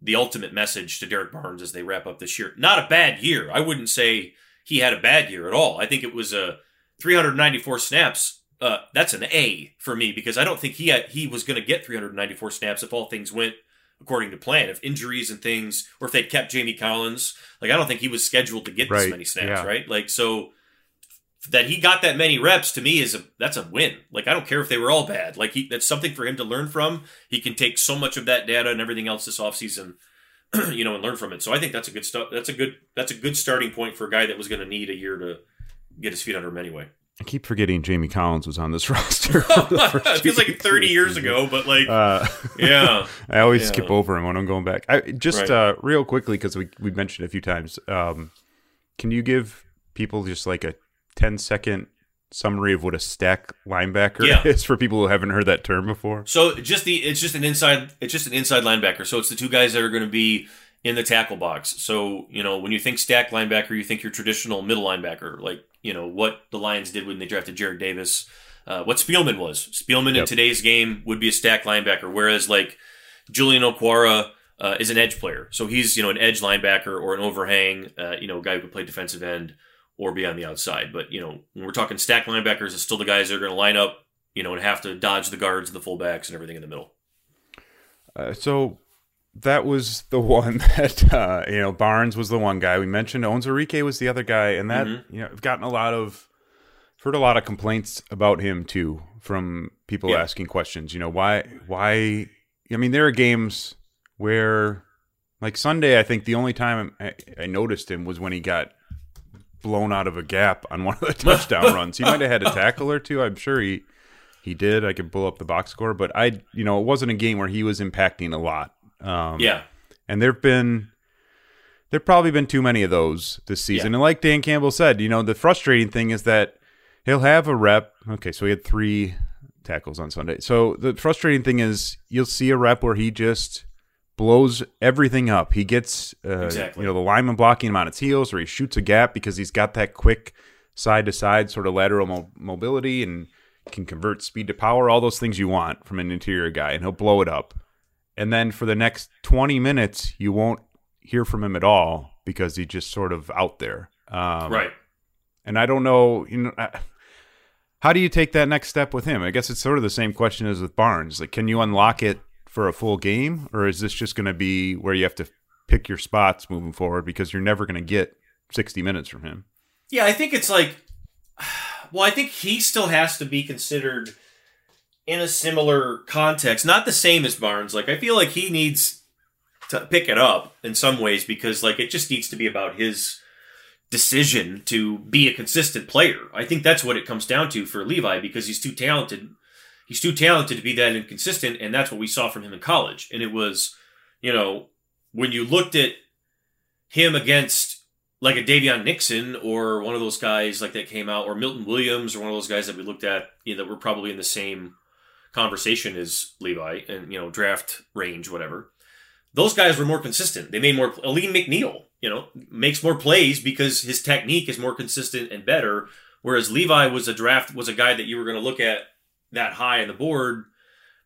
[0.00, 2.52] the ultimate message to Derrick Barnes as they wrap up this year.
[2.56, 3.50] Not a bad year.
[3.50, 4.34] I wouldn't say
[4.64, 5.80] he had a bad year at all.
[5.80, 6.58] I think it was a
[7.00, 8.40] 394 snaps.
[8.60, 11.60] Uh, that's an A for me because I don't think he had, he was going
[11.60, 13.54] to get 394 snaps if all things went
[14.00, 14.68] according to plan.
[14.68, 18.08] If injuries and things, or if they'd kept Jamie Collins, like I don't think he
[18.08, 19.64] was scheduled to get this many snaps, yeah.
[19.64, 19.88] right?
[19.88, 20.50] Like so
[21.50, 23.96] that he got that many reps to me is a that's a win.
[24.12, 25.36] Like I don't care if they were all bad.
[25.36, 27.04] Like he that's something for him to learn from.
[27.28, 29.94] He can take so much of that data and everything else this offseason,
[30.72, 31.42] you know, and learn from it.
[31.42, 32.28] So I think that's a good stuff.
[32.32, 34.66] That's a good that's a good starting point for a guy that was going to
[34.66, 35.36] need a year to
[36.00, 36.88] get his feet under him anyway.
[37.20, 39.44] I keep forgetting Jamie Collins was on this roster.
[39.50, 42.26] it feels like 30 years ago, but like Uh,
[42.58, 43.06] yeah.
[43.28, 43.68] I always Yeah.
[43.68, 44.84] skip over him when I'm going back.
[44.88, 45.50] I, just Right.
[45.50, 47.78] uh, real quickly because we we mentioned a few times.
[47.88, 48.30] Um,
[48.98, 50.74] can you give people just like a
[51.18, 51.86] 10 second
[52.30, 54.42] summary of what a stack linebacker Yeah.
[54.46, 56.24] is for people who haven't heard that term before?
[56.26, 59.06] So just the it's just an inside it's just an inside linebacker.
[59.06, 60.46] So it's the two guys that are going to be
[60.84, 61.70] in the tackle box.
[61.82, 65.64] So you know when you think stack linebacker, you think your traditional middle linebacker, like
[65.82, 68.28] you know what the Lions did when they drafted Jarrad Davis.
[68.66, 69.66] uh, what Spielman was.
[69.72, 72.76] Spielman in today's game would be a stack linebacker, whereas like
[73.30, 77.14] Julian Okwara uh, is an edge player, so he's you know an edge linebacker or
[77.14, 79.54] an overhang, uh, you know, guy who could play defensive end
[79.98, 80.92] or be on the outside.
[80.92, 83.50] But you know, when we're talking stack linebackers, it's still the guys that are going
[83.50, 83.98] to line up,
[84.34, 86.94] you know, and have to dodge the guards, the fullbacks, and everything in the middle.
[88.16, 88.78] Uh, so
[89.34, 93.24] that was the one that uh, you know Barnes was the one guy we mentioned.
[93.24, 95.04] Onwuzurike was the other guy, and that Mhm.
[95.10, 96.28] you know I've gotten a lot of
[97.04, 100.22] heard a lot of complaints about him too from people Yeah.
[100.22, 100.92] asking questions.
[100.94, 102.28] You know why why
[102.72, 103.74] I mean there are games
[104.16, 104.84] where
[105.40, 108.72] like Sunday I think the only time I, I noticed him was when he got
[109.62, 111.98] blown out of a gap on one of the touchdown runs.
[111.98, 113.22] He might have had a tackle or two.
[113.22, 113.82] I'm sure he
[114.42, 114.84] he did.
[114.84, 117.38] I could pull up the box score, but I you know it wasn't a game
[117.38, 118.74] where he was impacting a lot.
[119.00, 119.62] Um, Yeah,
[120.08, 120.88] and there've been
[121.90, 123.92] there've probably been too many of those this season.
[123.92, 123.96] Yeah.
[123.96, 126.56] And like Dan Campbell said, you know, the frustrating thing is that
[127.04, 127.94] he'll have a rep.
[128.08, 129.14] Okay, so he had three
[129.64, 130.38] tackles on Sunday.
[130.40, 133.64] So the frustrating thing is you'll see a rep where he just
[134.18, 135.54] blows everything up.
[135.54, 136.82] He gets uh, Exactly.
[136.82, 139.38] you know the lineman blocking him on its heels, or he shoots a gap because
[139.38, 140.34] he's got that quick
[140.74, 143.28] side to side sort of lateral mo- mobility and
[143.72, 144.90] can convert speed to power.
[144.90, 147.54] All those things you want from an interior guy, and he'll blow it up.
[148.18, 150.60] And then for the next twenty minutes, you won't
[151.00, 153.88] hear from him at all because he's just sort of out there.
[154.08, 154.70] Um, right.
[155.44, 156.80] and I don't know, you know, I-
[157.80, 159.22] how do you take that next step with him?
[159.22, 161.20] I guess it's sort of the same question as with Barnes.
[161.20, 162.18] Like, can you unlock it
[162.58, 165.28] for a full game, or is this just going to be where you have to
[165.68, 168.16] pick your spots moving forward because you're never going to get
[168.50, 169.44] sixty minutes from him?
[169.92, 170.74] Yeah, I think it's like,
[171.92, 174.10] well, I think he still has to be considered
[175.06, 177.74] in a similar context, not the same as Barnes.
[177.74, 179.04] Like, I feel like he needs
[179.68, 182.74] to pick it up in some ways because, like, it just needs to be about
[182.74, 183.20] his
[183.88, 186.22] decision to be a consistent player.
[186.34, 189.28] I think that's what it comes down to for Levi because he's too talented.
[189.88, 192.60] He's too talented to be that inconsistent, and that's what we saw from him in
[192.60, 193.08] college.
[193.10, 193.74] And it was,
[194.20, 194.66] you know,
[195.12, 195.92] when you looked at
[196.90, 197.80] him against
[198.20, 201.64] like a Daviyon Nixon or one of those guys like that came out, or Milton
[201.64, 204.10] Williams or one of those guys that we looked at, you know, that were probably
[204.10, 204.74] in the same
[205.32, 208.70] conversation as Levi and you know draft range, whatever.
[209.32, 210.50] Those guys were more consistent.
[210.50, 210.92] They made more.
[211.02, 215.88] Alim McNeill, you know, makes more plays because his technique is more consistent and better.
[216.20, 218.80] Whereas Levi was a draft was a guy that you were going to look at
[219.32, 220.44] that high on the board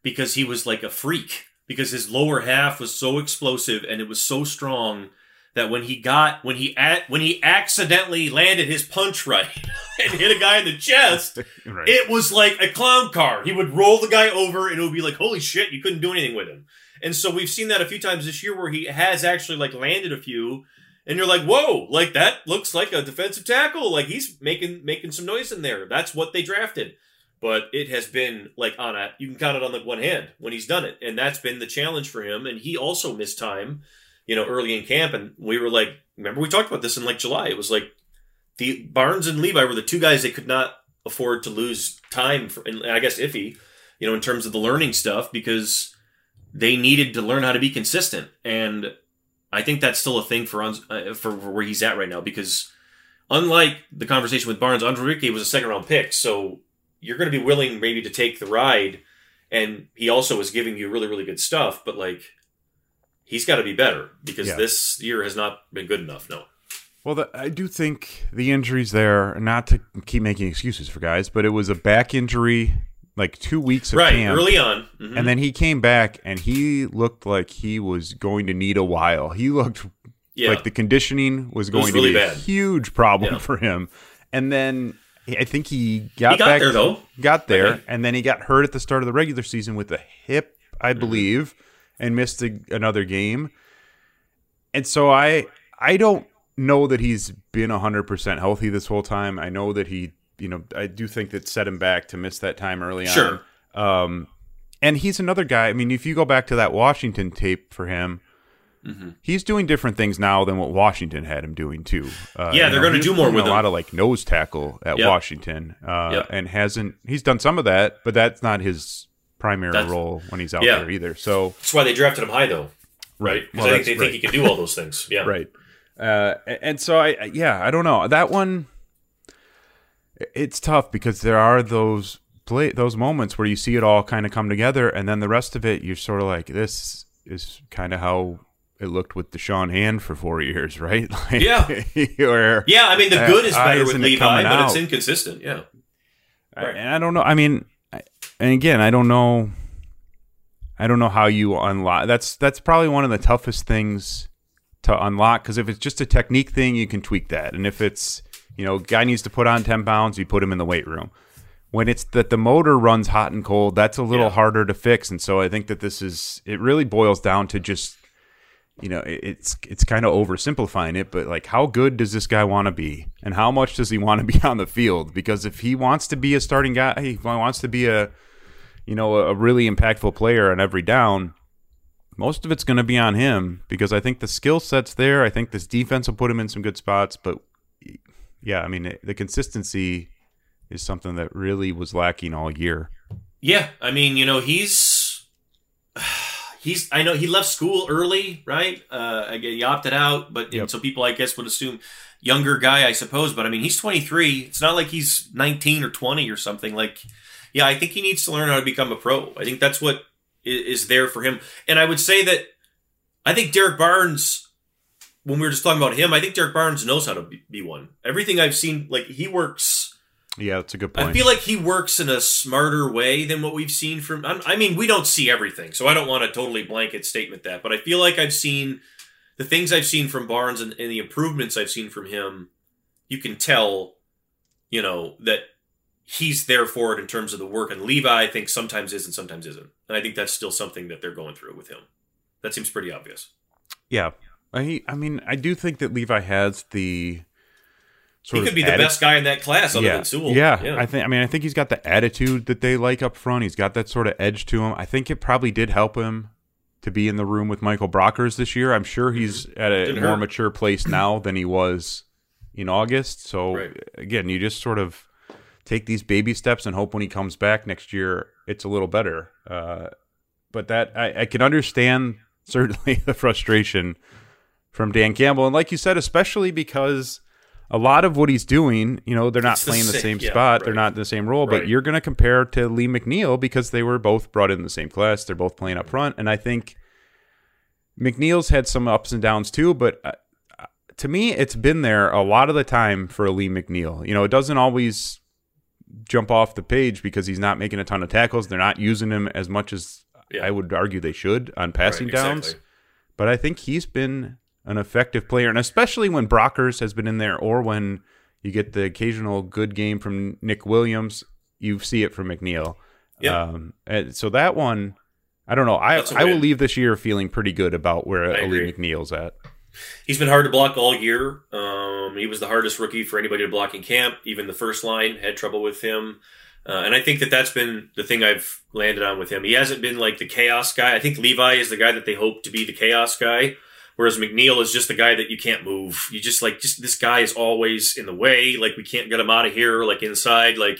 [0.02, 4.08] because he was like a freak because his lower half was so explosive and it
[4.08, 5.08] was so strong
[5.54, 9.46] that when he got when he at when he accidentally landed his punch right
[10.02, 11.88] and hit a guy in the chest, Right.
[11.88, 13.42] it was like a clown car.
[13.44, 16.00] He would roll the guy over and it would be like, holy shit, you couldn't
[16.00, 16.66] do anything with him.
[17.02, 19.74] And so we've seen that a few times this year where he has actually like
[19.74, 20.64] landed a few
[21.06, 23.90] and you're like, whoa, like that looks like a defensive tackle.
[23.92, 25.86] Like he's making making some noise in there.
[25.86, 26.94] That's what they drafted.
[27.42, 30.28] But it has been like on a you can count it on like one hand
[30.38, 30.96] when he's done it.
[31.02, 32.46] And that's been the challenge for him.
[32.46, 33.82] And he also missed time,
[34.26, 35.12] you know, early in camp.
[35.12, 37.48] And we were like, remember we talked about this in like July.
[37.48, 37.90] It was like
[38.58, 40.74] the Barnes and Levi were the two guys they could not
[41.04, 43.56] afford to lose time for, and I guess Iffy,
[43.98, 45.94] you know, in terms of the learning stuff because
[46.54, 48.28] they needed to learn how to be consistent.
[48.44, 48.94] And
[49.52, 52.70] I think that's still a thing for uh, for, where he's at right now because
[53.30, 56.60] unlike the conversation with Barnes, Onwuzurike was a second round pick, so
[57.02, 59.00] you're going to be willing maybe to take the ride.
[59.50, 62.22] And he also is giving you really really good stuff, but like
[63.24, 64.56] he's got to be better because Yeah.
[64.56, 66.28] this year has not been good enough.
[66.30, 66.44] No.
[67.04, 71.28] Well, the, I do think the injuries there, not to keep making excuses for guys,
[71.28, 72.74] but it was a back injury,
[73.16, 74.38] like two weeks of Right, camp.
[74.38, 74.86] early on.
[75.00, 75.18] Mhm.
[75.18, 78.84] And then he came back and he looked like he was going to need a
[78.84, 79.30] while.
[79.30, 79.84] He looked
[80.36, 80.50] yeah.
[80.50, 82.36] like the conditioning was going was really to be bad.
[82.36, 83.38] a huge problem Yeah.
[83.40, 83.88] for him.
[84.32, 84.96] And then
[85.28, 86.98] I think he got, he got back there though.
[87.20, 87.82] got there Okay.
[87.86, 90.56] and then he got hurt at the start of the regular season with a hip,
[90.74, 90.86] Mm-hmm.
[90.86, 91.54] I believe,
[92.00, 93.50] and missed a, another game.
[94.74, 95.46] And so I
[95.78, 99.38] I don't know that he's been 100% healthy this whole time.
[99.38, 102.38] I know that he, you know, I do think that set him back to miss
[102.40, 103.42] that time early Sure.
[103.74, 104.04] on.
[104.06, 104.26] Um
[104.80, 105.68] and he's another guy.
[105.68, 108.20] I mean, if you go back to that Washington tape for him,
[108.84, 109.10] Mm-hmm.
[109.22, 112.10] he's doing different things now than what Washington had him doing too.
[112.34, 115.08] Uh, Yeah, they're gonna do more with a lot of like nose tackle at Yep.
[115.08, 116.26] Washington, uh, Yep.
[116.30, 116.96] and hasn't.
[117.06, 119.06] He's done some of that, but that's not his
[119.38, 120.78] primary That's- role when he's out Yeah.
[120.78, 121.14] there either.
[121.14, 122.70] So That's why they drafted him high though.
[123.20, 123.42] Right.
[123.52, 125.06] Because Well, I think they that's think he can do all those things.
[125.10, 125.22] Yeah.
[125.22, 125.46] right.
[126.00, 128.66] Uh, and so I, I- yeah, I don't know that one.
[130.34, 134.26] It's tough because there are those play those moments where you see it all kind
[134.26, 137.62] of come together, and then the rest of it, you're sort of like, this is
[137.70, 138.40] kind of how
[138.82, 141.08] it looked with Da'Shawn Hand for four years, right?
[141.30, 141.66] Like, Yeah.
[142.18, 145.40] where Yeah, I mean the good is uh, better with it Levi, but it's inconsistent.
[145.40, 145.62] Yeah.
[146.56, 146.76] Right.
[146.76, 147.22] And I don't know.
[147.22, 148.02] I mean, I-
[148.40, 149.50] and again, I don't know.
[150.78, 152.06] I don't know how you unlock.
[152.08, 154.28] That's that's probably one of the toughest things
[154.82, 157.54] to unlock because if it's just a technique thing, you can tweak that.
[157.54, 158.22] And if it's
[158.56, 160.86] you know, guy needs to put on ten pounds, you put him in the weight
[160.86, 161.10] room.
[161.70, 164.32] When it's that the motor runs hot and cold, that's a little Yeah.
[164.32, 165.08] harder to fix.
[165.10, 167.96] And so I think that this is it really boils down to just
[168.82, 172.26] you know it- it's it's kind of oversimplifying it but like how good does this
[172.26, 173.06] guy want to be?
[173.22, 175.14] And how much does he want to be on the field?
[175.14, 178.10] Because if he wants to be a starting guy he wants to be a
[178.86, 181.34] you know a really impactful player on every down
[182.18, 185.24] most of it's going to be on him because i think the skill set's there.
[185.24, 187.38] I think this defense will put him in some good spots but
[188.42, 190.08] yeah i mean the consistency
[190.68, 192.88] is something that really was lacking all year.
[193.42, 195.26] Yeah, I mean, you know, he's
[196.62, 196.88] he's.
[196.92, 198.82] I know he left school early, right?
[198.90, 200.70] Uh, again, he opted out, but Yep.
[200.70, 201.80] so people, I guess, would assume
[202.20, 203.32] younger guy, I suppose.
[203.34, 204.40] But I mean, he's 23.
[204.40, 206.74] It's not like he's 19 or 20 or something.
[206.74, 207.02] Like,
[207.52, 209.32] yeah, I think he needs to learn how to become a pro.
[209.36, 210.02] I think that's what
[210.44, 211.40] is, is there for him.
[211.68, 212.46] And I would say that
[213.26, 214.48] I think Derrick Barnes.
[215.24, 217.44] When we were just talking about him, I think Derrick Barnes knows how to be,
[217.48, 217.90] be one.
[218.04, 219.91] Everything I've seen, like he works.
[220.38, 223.42] Yeah that's a good point I feel like he works in a smarter way than
[223.42, 224.24] what we've seen from.
[224.24, 227.42] I'm- I mean, we don't see everything, so I don't want to totally blanket statement
[227.42, 227.62] that.
[227.62, 228.80] But I feel like I've seen
[229.36, 232.48] the things I've seen from Barnes and, and the improvements I've seen from him.
[233.08, 233.94] You can tell,
[234.70, 235.40] you know, that
[236.04, 237.70] he's there for it in terms of the work.
[237.70, 239.68] And Levi, I think, sometimes is and sometimes isn't.
[239.88, 241.80] And I think that's still something that they're going through with him.
[242.42, 243.30] That seems pretty obvious.
[243.90, 244.10] yeah
[244.54, 247.22] I, I mean, I do think that Levi has the
[248.22, 249.94] sort he could be the atti- best guy in that class, other yeah.
[249.96, 250.32] than Sewell.
[250.32, 251.04] Yeah, I think.
[251.04, 253.42] I mean, I think he's got the attitude that they like up front.
[253.42, 254.74] He's got that sort of edge to him.
[254.76, 256.30] I think it probably did help him
[256.82, 258.72] to be in the room with Michael Brockers this year.
[258.74, 259.84] I'm sure he's at a Mm-hmm.
[259.86, 260.16] Didn't more hurt.
[260.18, 262.04] mature place now than he was
[262.54, 263.26] in August.
[263.26, 263.76] So Right.
[263.96, 265.04] again, you just sort of
[265.64, 268.88] take these baby steps and hope when he comes back next year, it's a little
[268.88, 269.30] better.
[269.46, 269.86] Uh,
[270.50, 273.96] but that I, I can understand certainly the frustration
[274.72, 277.20] from Dan Campbell, and like you said, especially because
[277.72, 280.00] a lot of what he's doing, you know, they're not It's the playing the same-
[280.02, 281.68] same yeah, spot, they're not in the same role, but Right.
[281.68, 284.88] you're going to compare to Lee McNeill because they were both brought in the same
[284.90, 286.76] class, they're both playing up front, and I think
[288.00, 290.00] McNeill's had some ups and downs too, but.
[290.04, 290.12] Uh,
[290.98, 294.06] to me, it's been there a lot of the time for Lee McNeill.
[294.06, 295.20] You know, it doesn't always
[296.06, 298.46] jump off the page because he's not making a ton of tackles.
[298.46, 300.44] They're not using him as much as Yeah.
[300.44, 302.38] I would argue they should on passing Right, downs.
[302.48, 302.66] exactly.
[303.16, 307.18] But I think he's been an effective player, and especially when Brockers has been in
[307.18, 308.00] there, or when
[308.42, 311.24] you get the occasional good game from Nick Williams,
[311.58, 312.76] you see it from McNeill.
[313.20, 313.42] Yeah.
[313.42, 314.96] Um, and so that one,
[315.46, 315.76] I don't know.
[315.76, 318.72] I I will leave this year feeling pretty good about where I Ali agree.
[318.72, 319.34] McNeill's at.
[320.06, 321.40] He's been hard to block all year.
[321.52, 324.16] Um, he was the hardest rookie for anybody to block in camp.
[324.24, 326.20] Even the first line had trouble with him.
[326.64, 329.42] Uh, and I think that that's been the thing I've landed on with him.
[329.44, 330.94] He hasn't been like the chaos guy.
[330.94, 333.56] I think Levi is the guy that they hope to be the chaos guy,
[333.96, 336.08] whereas McNeill is just the guy that you can't move.
[336.12, 338.56] You just like, just this guy is always in the way.
[338.56, 339.84] Like we can't get him out of here.
[339.84, 340.78] Like inside, like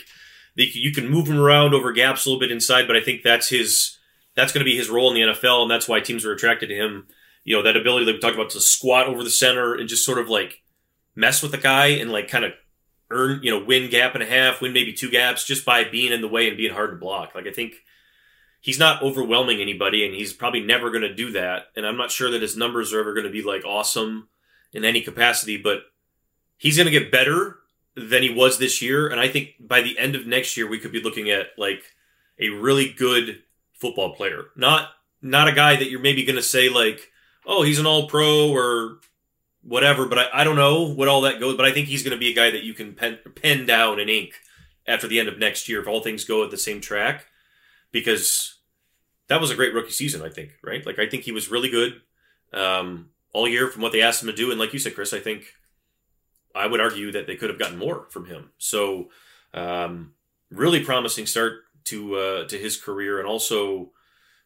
[0.55, 2.87] you can move him around over gaps a little bit inside.
[2.87, 3.97] But I think that's his,
[4.35, 6.67] that's going to be his role in the NFL, and that's why teams are attracted
[6.67, 7.07] to him
[7.43, 10.05] you know that ability that we talked about to squat over the center and just
[10.05, 10.61] sort of like
[11.15, 12.53] mess with the guy and like kind of
[13.11, 16.11] earn you know win gap and a half win maybe two gaps just by being
[16.11, 17.73] in the way and being hard to block like i think
[18.63, 21.67] he's not overwhelming anybody and he's probably never going to do that.
[21.75, 24.27] And i'm not sure that his numbers are ever going to be like awesome
[24.71, 25.83] in any capacity but
[26.57, 27.57] he's going to get better
[27.95, 29.07] than he was this year.
[29.07, 31.83] And i think by the end of next year we could be looking at like
[32.39, 34.45] a really good football player.
[34.55, 34.89] Not
[35.21, 37.11] not a guy that you're maybe going to say like
[37.45, 38.99] oh, he's an all pro or
[39.63, 41.55] whatever, but I, I don't know what all that goes.
[41.55, 43.99] But I think he's going to be a guy that you can pen, pen down
[43.99, 44.33] in ink
[44.87, 47.25] after the end of next year if all things go at the same track,
[47.93, 48.57] because
[49.29, 50.85] that was a great rookie season, I think, right?
[50.85, 52.01] Like, I think he was really good
[52.51, 54.51] um, all year from what they asked him to do.
[54.51, 55.45] And like you said, Chris, I think
[56.53, 58.51] I would argue that they could have gotten more from him.
[58.57, 59.09] So,
[59.53, 60.13] um,
[60.51, 63.91] really promising start to uh, to his career, and also,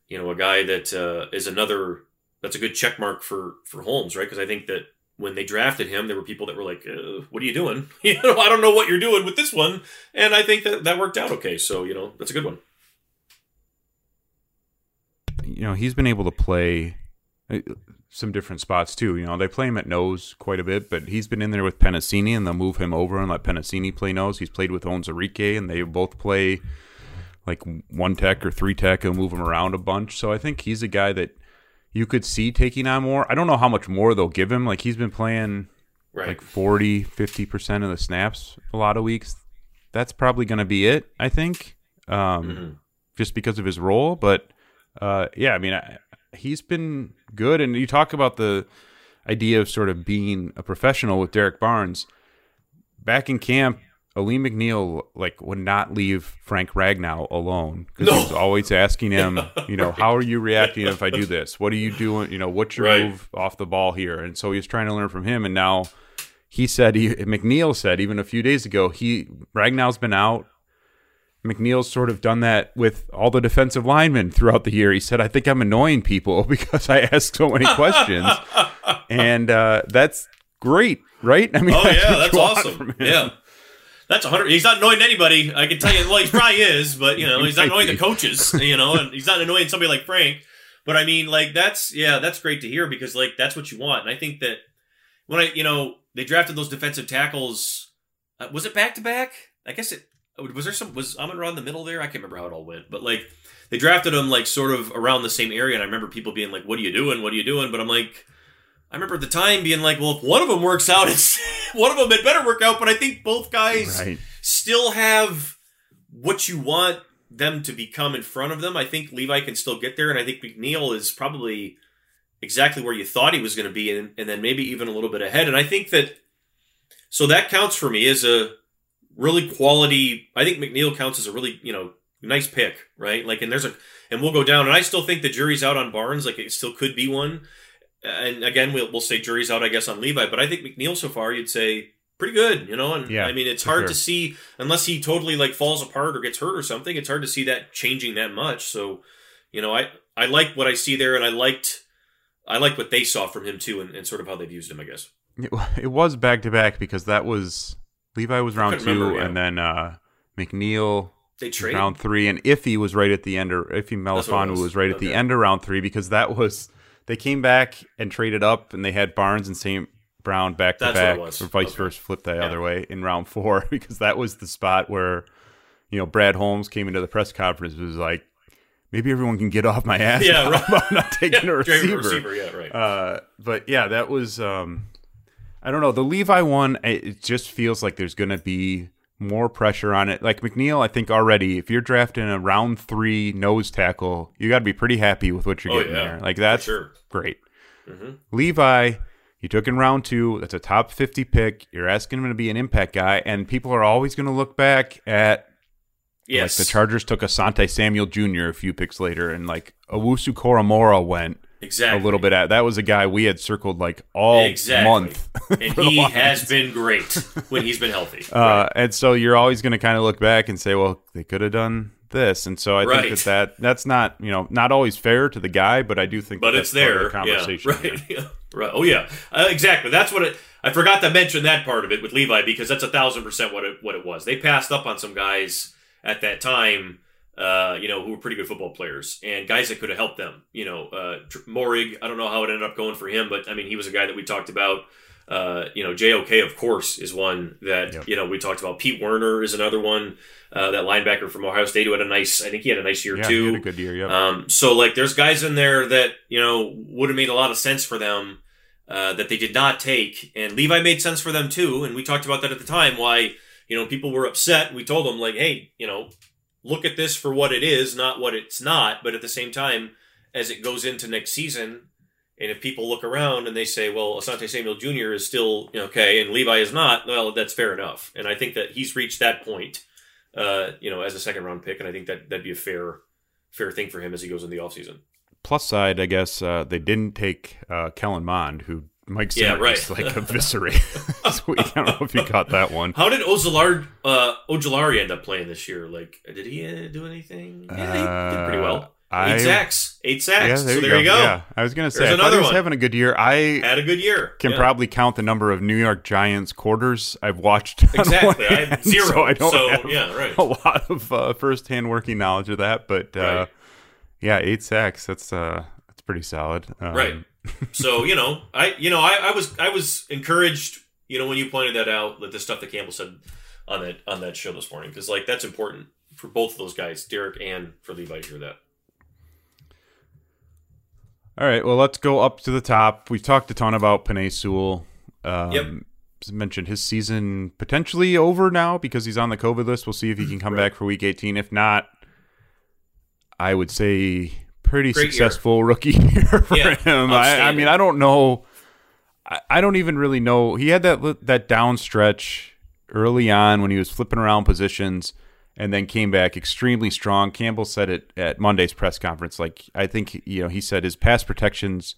[0.07, 2.03] you know, a guy that uh, is another
[2.41, 4.23] that's a good check mark for for Holmes, right?
[4.23, 7.25] Because I think that when they drafted him, there were people that were like, uh,
[7.29, 7.89] "What are you doing?
[8.03, 9.81] You know, I don't know what you're doing with this one."
[10.13, 11.57] And I think that that worked out okay.
[11.57, 12.59] So you know, that's a good one.
[15.57, 16.97] You know he's been able to play
[17.49, 17.59] uh,
[18.09, 19.17] some different spots too.
[19.17, 21.63] You know they play him at nose quite a bit, but he's been in there
[21.63, 24.39] with Penisini, and they'll move him over and let Penisini play nose.
[24.39, 26.59] He's played with Onwuzurike, and they both play
[27.45, 30.17] like one tech or three tech and move him around a bunch.
[30.17, 31.37] So I think he's a guy that
[31.93, 33.25] you could see taking on more.
[33.31, 34.65] I don't know how much more they'll give him.
[34.65, 35.67] Like he's been playing
[36.13, 36.29] Right.
[36.29, 39.35] like 40, 50% of the snaps a lot of weeks.
[39.91, 41.07] that's probably going to be it.
[41.19, 42.69] I think, um, Mm-hmm.
[43.17, 44.15] just because of his role.
[44.15, 44.49] But
[45.01, 45.97] uh, yeah, I mean, I,
[46.35, 47.61] he's been good.
[47.61, 48.65] And you talk about the
[49.27, 52.07] idea of sort of being a professional with Derrick Barnes
[53.03, 53.79] back in camp.
[54.15, 59.39] Alim McNeill like would not leave Frank Ragnow alone because he was always asking him,
[59.67, 61.59] you know, how are you reacting if I do this?
[61.59, 62.31] What are you doing?
[62.31, 63.03] You know, what's your Right.
[63.03, 64.17] move off the ball here?
[64.19, 65.45] And so he was trying to learn from him.
[65.45, 65.83] And now
[66.49, 70.47] he said he McNeil said even a few days ago he Ragnow's been out.
[71.47, 74.91] McNeill's sort of done that with all the defensive linemen throughout the year.
[74.91, 78.27] He said, "I think I'm annoying people because I ask so many questions,"
[79.09, 80.27] and uh, that's
[80.59, 81.49] great, right?
[81.55, 82.95] I mean, Oh that's yeah, that's awesome.
[82.99, 83.29] Yeah.
[84.09, 84.51] That's a hundred.
[84.51, 85.53] He's not annoying anybody.
[85.53, 86.09] I can tell you.
[86.09, 88.53] Well, he probably is, but you know, he's not annoying the coaches.
[88.53, 90.37] You know, and he's not annoying somebody like Frank.
[90.85, 93.77] But I mean, like that's yeah, that's great to hear because like that's what you
[93.77, 94.07] want.
[94.07, 94.59] And I think that
[95.25, 97.91] when I you know they drafted those defensive tackles,
[98.39, 99.33] uh, was it back to back?
[99.65, 100.07] I guess it
[100.37, 101.99] was there some was Amon Ra in the middle there.
[102.01, 103.21] I can't remember how it all went, but like
[103.69, 105.75] they drafted him like sort of around the same area.
[105.75, 107.21] And I remember people being like, "What are you doing?
[107.21, 108.25] What are you doing?" But I'm like.
[108.89, 111.37] I remember at the time being like, well, if one of them works out, it's
[111.75, 112.79] one of them it better work out.
[112.79, 114.17] But I think both guys Right.
[114.41, 115.57] still have
[116.09, 118.77] what you want them to become in front of them.
[118.77, 121.75] I think Levi can still get there, and I think McNeill is probably
[122.41, 124.91] exactly where you thought he was going to be, and, and then maybe even a
[124.91, 125.49] little bit ahead.
[125.49, 126.15] And I think that
[127.09, 128.51] so that counts for me as a
[129.17, 130.29] really quality.
[130.35, 133.25] I think McNeill counts as a really you know nice pick, right?
[133.25, 133.73] Like, and there's a
[134.09, 136.25] and we'll go down, and I still think the jury's out on Barnes.
[136.25, 137.41] Like, it still could be one.
[138.03, 140.29] And again, we'll, we'll say jury's out, I guess, on Levi.
[140.29, 142.93] But I think McNeill so far, you'd say pretty good, you know.
[142.93, 143.87] And Yeah, I mean, it's hard sure.
[143.89, 146.95] to see unless he totally like falls apart or gets hurt or something.
[146.95, 148.65] It's hard to see that changing that much.
[148.65, 149.01] So,
[149.51, 151.83] you know, I I like what I see there, and I liked
[152.47, 154.71] I like what they saw from him too, and, and sort of how they've used
[154.71, 154.79] him.
[154.79, 155.09] I guess.
[155.37, 155.51] It,
[155.81, 157.75] it was back to back because that was
[158.17, 159.25] Levi was round two, remember, yeah.
[159.25, 159.95] and then uh,
[160.37, 161.75] McNeill They trade.
[161.75, 164.59] round three, and Iffy was right at the end, or Iffy what was.
[164.61, 164.75] was.
[164.75, 166.69] right at the end of round three because that was
[167.05, 169.87] they came back and traded up, and they had Barnes and St.
[170.23, 171.75] Brown back to That's what it back, or vice Okay.
[171.77, 172.43] versa, flip the Yeah.
[172.45, 175.23] other way in round four because that was the spot where
[175.89, 178.23] you know Brad Holmes came into the press conference and was like.
[178.89, 180.65] Maybe everyone can get off my ass Yeah, right.
[180.65, 181.97] about not taking a receiver.
[181.97, 182.73] receiver, yeah, right.
[182.73, 184.85] Uh, but yeah, that was um,
[185.61, 185.91] I don't know.
[185.91, 188.89] The Levi one, it just feels like there's going to be
[189.19, 190.21] more pressure on it.
[190.21, 194.59] Like McNeill, I think already, if you're drafting a round three nose tackle, you got
[194.59, 196.19] to be pretty happy with what you're Oh, getting yeah, there.
[196.19, 196.91] Like that's sure.
[197.09, 197.37] great.
[197.87, 198.93] hmm Levi,
[199.41, 200.39] you took in round two.
[200.39, 201.65] That's a top 50 pick.
[201.71, 204.55] You're asking him to be an impact guy, and people are always going to look
[204.55, 205.45] back at
[206.29, 208.49] Yes, like the Chargers took Asante Samuel Jr.
[208.49, 212.49] a few picks later, and like Owusu-Koramoah went exactly a little bit at.
[212.49, 214.89] That was a guy we had circled like all Exactly.
[214.89, 215.29] month.
[215.51, 217.11] and he has been great
[217.49, 218.25] when he's been healthy.
[218.31, 221.23] Uh, and so you're always going to kind of look back and say, well, they
[221.23, 222.45] could have done this.
[222.45, 223.01] And so I Right.
[223.03, 226.05] think that, that that's not, you know, not always fair to the guy, but I
[226.05, 227.05] do think but that it's there.
[227.05, 227.71] the conversation.
[227.83, 228.01] Yeah, right.
[228.09, 228.71] Yeah, right.
[228.73, 229.89] Oh yeah, uh, exactly.
[229.91, 230.37] That's what it.
[230.63, 233.53] I forgot to mention that part of it with Levi because that's a thousand percent
[233.53, 234.25] what it what it was.
[234.25, 236.99] They passed up on some guys at that time.
[237.37, 240.17] Uh, you know, who were pretty good football players and guys that could have helped
[240.17, 240.41] them.
[240.53, 241.97] You know, uh, Moehrig.
[242.01, 243.85] I don't know how it ended up going for him, but I mean, he was
[243.85, 244.81] a guy that we talked about.
[245.27, 248.07] Uh, you know, JOK, of course, is one that Yep.
[248.07, 248.79] you know we talked about.
[248.79, 250.17] Pete Werner is another one.
[250.51, 252.41] Uh, that linebacker from Ohio State who had a nice.
[252.41, 253.41] I think he had a nice year Yeah, too.
[253.47, 253.95] he had a good year.
[253.97, 254.09] Yep.
[254.09, 257.51] Um, so like, there's guys in there that you know would have made a lot
[257.51, 258.39] of sense for them
[258.87, 261.83] uh, that they did not take, and Levi made sense for them too.
[261.83, 262.97] And we talked about that at the time.
[262.97, 263.33] Why
[263.67, 264.73] you know people were upset.
[264.73, 266.09] We told them like, hey, you know,
[266.67, 269.03] look at this for what it is, not what it's not.
[269.03, 269.91] But at the same time,
[270.33, 271.87] as it goes into next season,
[272.39, 275.13] and if people look around and they say, well, Asante Samuel Jr.
[275.13, 278.11] is still okay, and Levi is not, well, that's fair enough.
[278.15, 279.83] And I think that he's reached that point,
[280.35, 282.55] uh, you know, as a second round pick, and I think that that'd be a
[282.55, 282.99] fair
[283.49, 284.99] fair thing for him as he goes in the offseason.
[285.41, 289.75] Plus side, I guess uh, they didn't take uh, Kellen Mond, who Mike Yeah, right.
[289.75, 290.81] just like eviscerated.
[291.23, 291.59] this week.
[291.59, 292.93] I don't know if you caught that one.
[292.93, 295.87] How did Ojulari, uh, Ojulari end up playing this year?
[295.87, 297.67] Like, did he uh, do anything?
[297.71, 298.75] Yeah, he did pretty well.
[298.75, 299.99] Uh, I- Eight sacks.
[300.03, 300.47] Eight sacks.
[300.49, 301.15] Yeah, so there, there you, go.
[301.15, 301.23] go.
[301.23, 302.55] Yeah, I was gonna say There's I another was one.
[302.55, 303.15] having a good year.
[303.17, 304.33] I Had a good year.
[304.39, 304.57] can Yeah.
[304.57, 307.83] probably count the number of New York Giants quarters I've watched.
[307.83, 308.45] Exactly.
[308.49, 309.05] I zero.
[309.05, 310.37] So I don't So, have yeah, right.
[310.37, 312.89] a lot of uh, first-hand working knowledge of that.
[312.89, 313.47] But uh, Right.
[314.19, 315.05] yeah, eight sacks.
[315.05, 315.76] That's uh, that's
[316.07, 316.65] pretty solid.
[316.81, 317.23] Um, Right.
[317.71, 320.79] so you know, I you know, I, I was I was encouraged.
[321.07, 323.15] You know, when you pointed that out, that the stuff that Campbell said
[323.67, 326.73] on that on that show this morning, because like that's important for both of those
[326.73, 328.55] guys, Derrick and for Levi to hear that.
[331.37, 331.63] All right.
[331.63, 333.09] Well, let's go up to the top.
[333.09, 334.85] We've talked a ton about Penei Sewell.
[335.23, 335.65] Um, Yep.
[336.33, 339.85] mentioned his season potentially over now because he's on the COVID list.
[339.85, 340.71] We'll see if he can come Right.
[340.71, 341.37] back for Week 18.
[341.37, 341.87] If not,
[343.39, 344.31] I would say
[344.67, 345.11] pretty Great year.
[345.11, 347.11] successful rookie year for Yeah, him.
[347.11, 348.45] I, I mean, I don't know.
[349.25, 350.55] I, I don't even really know.
[350.55, 352.55] He had that that down stretch
[352.89, 355.13] early on when he was flipping around positions
[355.55, 357.31] and then came back extremely strong.
[357.31, 359.39] Campbell said it at Monday's press conference.
[359.39, 361.95] Like I think you know he said his pass protections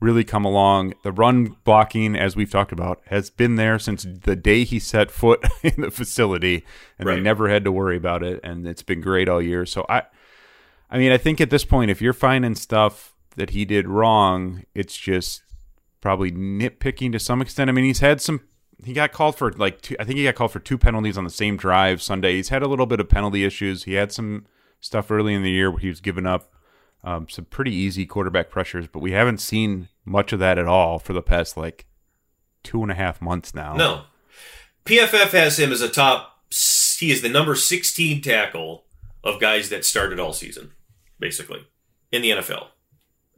[0.00, 0.92] really come along.
[1.04, 5.10] The run blocking, as we've talked about, has been there since the day he set
[5.10, 6.64] foot in the facility,
[6.98, 8.40] and they never had to worry about it.
[8.44, 9.64] And it's been great all year.
[9.64, 10.02] So I,
[10.90, 14.64] I mean, I think at this point, if you're finding stuff that he did wrong,
[14.74, 15.42] it's just
[16.00, 17.68] probably nitpicking to some extent.
[17.68, 18.40] I mean, he's had some.
[18.84, 21.24] He got called for like two, I think he got called for two penalties on
[21.24, 22.34] the same drive Sunday.
[22.36, 23.84] He's had a little bit of penalty issues.
[23.84, 24.46] He had some
[24.80, 26.52] stuff early in the year where he was giving up
[27.02, 30.98] um, some pretty easy quarterback pressures, but we haven't seen much of that at all
[30.98, 31.86] for the past like
[32.62, 33.74] two and a half months now.
[33.74, 34.02] No.
[34.84, 36.42] PFF has him as a top.
[36.98, 38.85] He is the number 16 tackle
[39.26, 40.72] of guys that started all season,
[41.18, 41.66] basically,
[42.12, 42.68] in the NFL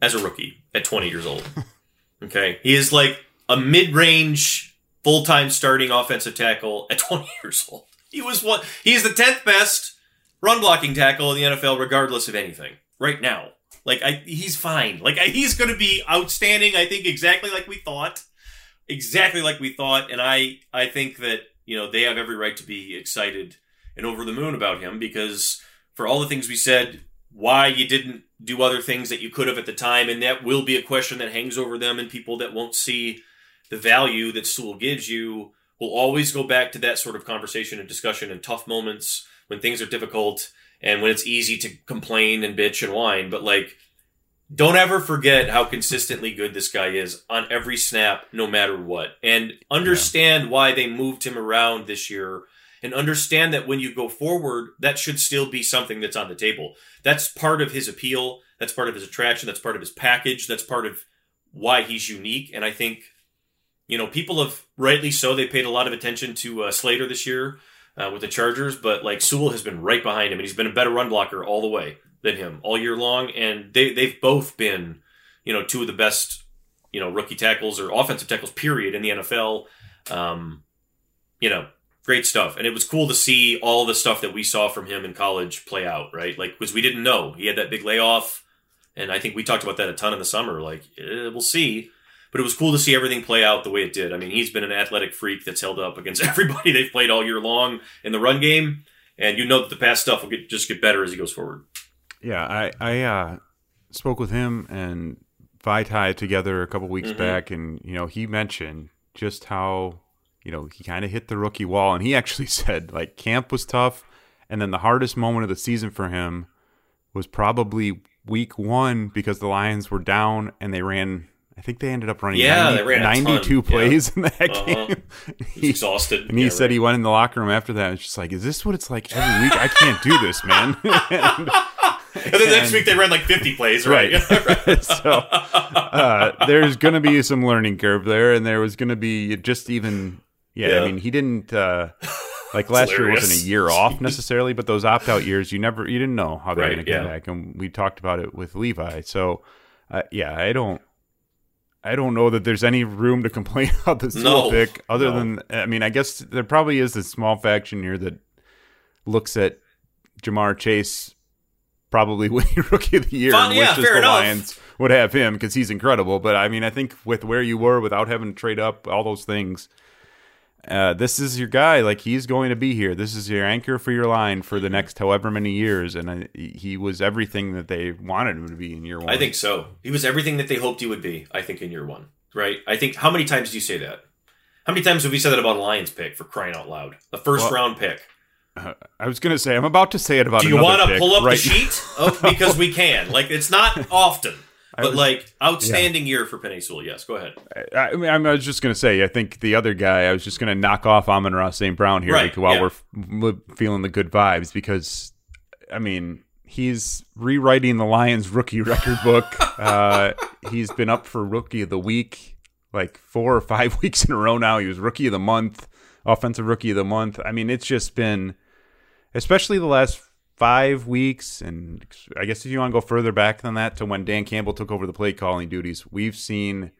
[0.01, 1.43] as a rookie at 20 years old.
[2.23, 2.59] okay.
[2.63, 3.19] He is like
[3.49, 7.85] a mid range, full time starting offensive tackle at 20 years old.
[8.11, 8.61] He was one.
[8.85, 9.95] He is the 10th best
[10.41, 13.51] run blocking tackle in the NFL, regardless of anything, right now.
[13.85, 15.01] Like, I, he's fine.
[15.01, 18.23] Like, I, he's going to be outstanding, I think, exactly like we thought
[18.89, 22.57] exactly like we thought and i i think that you know they have every right
[22.57, 23.57] to be excited
[23.97, 25.63] and over the moon about him because
[25.99, 27.01] for all the things we said
[27.33, 30.45] why you didn't do other things that you could have at the time and that
[30.45, 33.21] will be a question that hangs over them and people that won't see
[33.69, 37.81] the value that Sewell gives you will always go back to that sort of conversation
[37.81, 42.45] and discussion in tough moments when things are difficult and when it's easy to complain
[42.45, 43.77] and bitch and whine but like
[44.55, 49.11] don't ever forget how consistently good this guy is on every snap, no matter what.
[49.23, 52.45] And understand why they moved him around this year.
[52.83, 56.35] And understand that when you go forward, that should still be something that's on the
[56.35, 56.75] table.
[57.03, 58.41] That's part of his appeal.
[58.59, 59.47] That's part of his attraction.
[59.47, 60.47] That's part of his package.
[60.47, 61.05] That's part of
[61.53, 62.51] why he's unique.
[62.55, 63.05] And I think,
[63.87, 65.35] you know, people have rightly so.
[65.35, 67.59] They paid a lot of attention to uh, Slater this year
[67.97, 70.67] uh, with the Chargers, but like Sewell has been right behind him, and he's been
[70.67, 73.31] a better run blocker all the way than him all year long.
[73.31, 75.01] And they they've both been,
[75.45, 76.45] you know, two of the best,
[76.93, 79.65] you know, rookie tackles or offensive tackles period in the NFL.
[80.11, 80.63] Um,
[81.41, 81.69] you know,
[82.09, 82.57] great stuff.
[82.57, 85.13] And it was cool to see all the stuff that we saw from him in
[85.13, 86.39] college play out, right?
[86.39, 88.43] Like, because we didn't know he had that big layoff,
[88.97, 90.63] and I think we talked about that a ton in the summer.
[90.63, 91.91] Like, eh, we'll see.
[92.33, 94.13] But it was cool to see everything play out the way it did.
[94.15, 97.23] I mean, he's been an athletic freak that's held up against everybody they've played all
[97.25, 98.85] year long in the run game,
[99.19, 101.33] and you know that the past stuff will get just get better as he goes
[101.33, 101.65] forward.
[102.23, 103.37] Yeah, I I uh,
[103.91, 105.19] spoke with him and
[105.63, 107.19] Vitae together a couple weeks Mhm.
[107.19, 110.01] back, and you know he mentioned just how
[110.49, 113.53] you know he kind of hit the rookie wall, and he actually said like camp
[113.53, 114.03] was tough,
[114.49, 116.47] and then the hardest moment of the season for him
[117.13, 121.29] was probably week one because the Lions were down and they ran.
[121.59, 123.61] I think they ended up running Yeah, 90 they ran a ton, 92 yeah.
[123.63, 124.65] plays in that Uh-huh.
[124.87, 125.03] game.
[125.55, 126.29] He- exhausted.
[126.31, 126.71] and he Yeah, said right.
[126.71, 128.75] he went in the locker room after that and was just like, "Is this what
[128.75, 129.53] it's like every week?
[129.55, 130.77] I can't do this, man."
[131.11, 131.51] And-
[132.25, 134.13] And then next week they ran like 50 plays, right?
[134.67, 134.83] Right.
[134.83, 138.97] so uh, there's going to be some learning curve there, and there was going to
[138.97, 140.21] be just even,
[140.59, 140.81] yeah, Yeah.
[140.83, 141.53] I mean, he didn't.
[141.53, 141.91] Uh,
[142.55, 145.89] like last year wasn't a year off necessarily, but those opt out years, you never,
[145.89, 147.11] you didn't know how they were Right, going to come yeah.
[147.11, 149.03] back, and we talked about it with Levi.
[149.03, 149.43] So,
[149.91, 150.81] uh, yeah, I don't,
[151.85, 155.07] I don't know that there's any room to complain about the Sewell No, pick, other
[155.11, 155.19] no.
[155.19, 158.19] than, I mean, I guess there probably is a small faction here that
[159.07, 159.59] looks at
[160.23, 161.15] Ja'Marr Chase
[161.91, 164.15] probably winning Rookie of the Year Fine, and yeah, wishes fair the enough.
[164.21, 166.19] Lions would have him because he's incredible.
[166.19, 169.05] But I mean, I think with where you were without having to trade up, all
[169.05, 169.69] those things,
[170.71, 171.81] uh, this is your guy.
[171.81, 172.95] Like he's going to be here.
[172.95, 176.29] This is your anchor for your line for the next however many years, and I,
[176.35, 179.11] he was everything that they wanted him to be in year one.
[179.11, 179.69] I think so.
[179.83, 182.59] He was everything that they hoped he would be, I think, in year one, right?
[182.67, 184.01] I think, how many times do you say that?
[184.67, 186.97] How many times have we said that about a Lions pick for crying out loud?
[187.11, 188.03] The first Well, round pick.
[188.55, 190.43] Uh, I was going to say I'm about to say it about.
[190.43, 191.83] Do you want to pull up right the sheet?
[191.99, 193.11] oh, because we can.
[193.11, 194.35] Like, it's not often,
[194.83, 196.85] but was- like, outstanding year for Penei Sewell.
[196.85, 197.35] Yes, go ahead.
[197.75, 200.13] I, I mean, I was just going to say, I think the other guy, I
[200.13, 201.77] was just going to knock off Amon-Ra St.
[201.77, 202.71] Brown here Right, like, while yeah.
[203.21, 205.13] we're feeling the good vibes because,
[205.73, 209.27] I mean, he's rewriting the Lions rookie record book.
[209.59, 210.13] uh,
[210.51, 212.39] he's been up for rookie of the week
[212.73, 214.59] like four or five weeks in a row now.
[214.59, 215.69] He was rookie of the month,
[216.05, 217.19] offensive rookie of the month.
[217.25, 218.35] I mean, it's just been,
[219.15, 220.01] especially the last
[220.39, 221.85] five weeks, and
[222.17, 224.53] I guess if you want to go further back than that to when Dan Campbell
[224.55, 226.71] took over the play calling duties, we've seen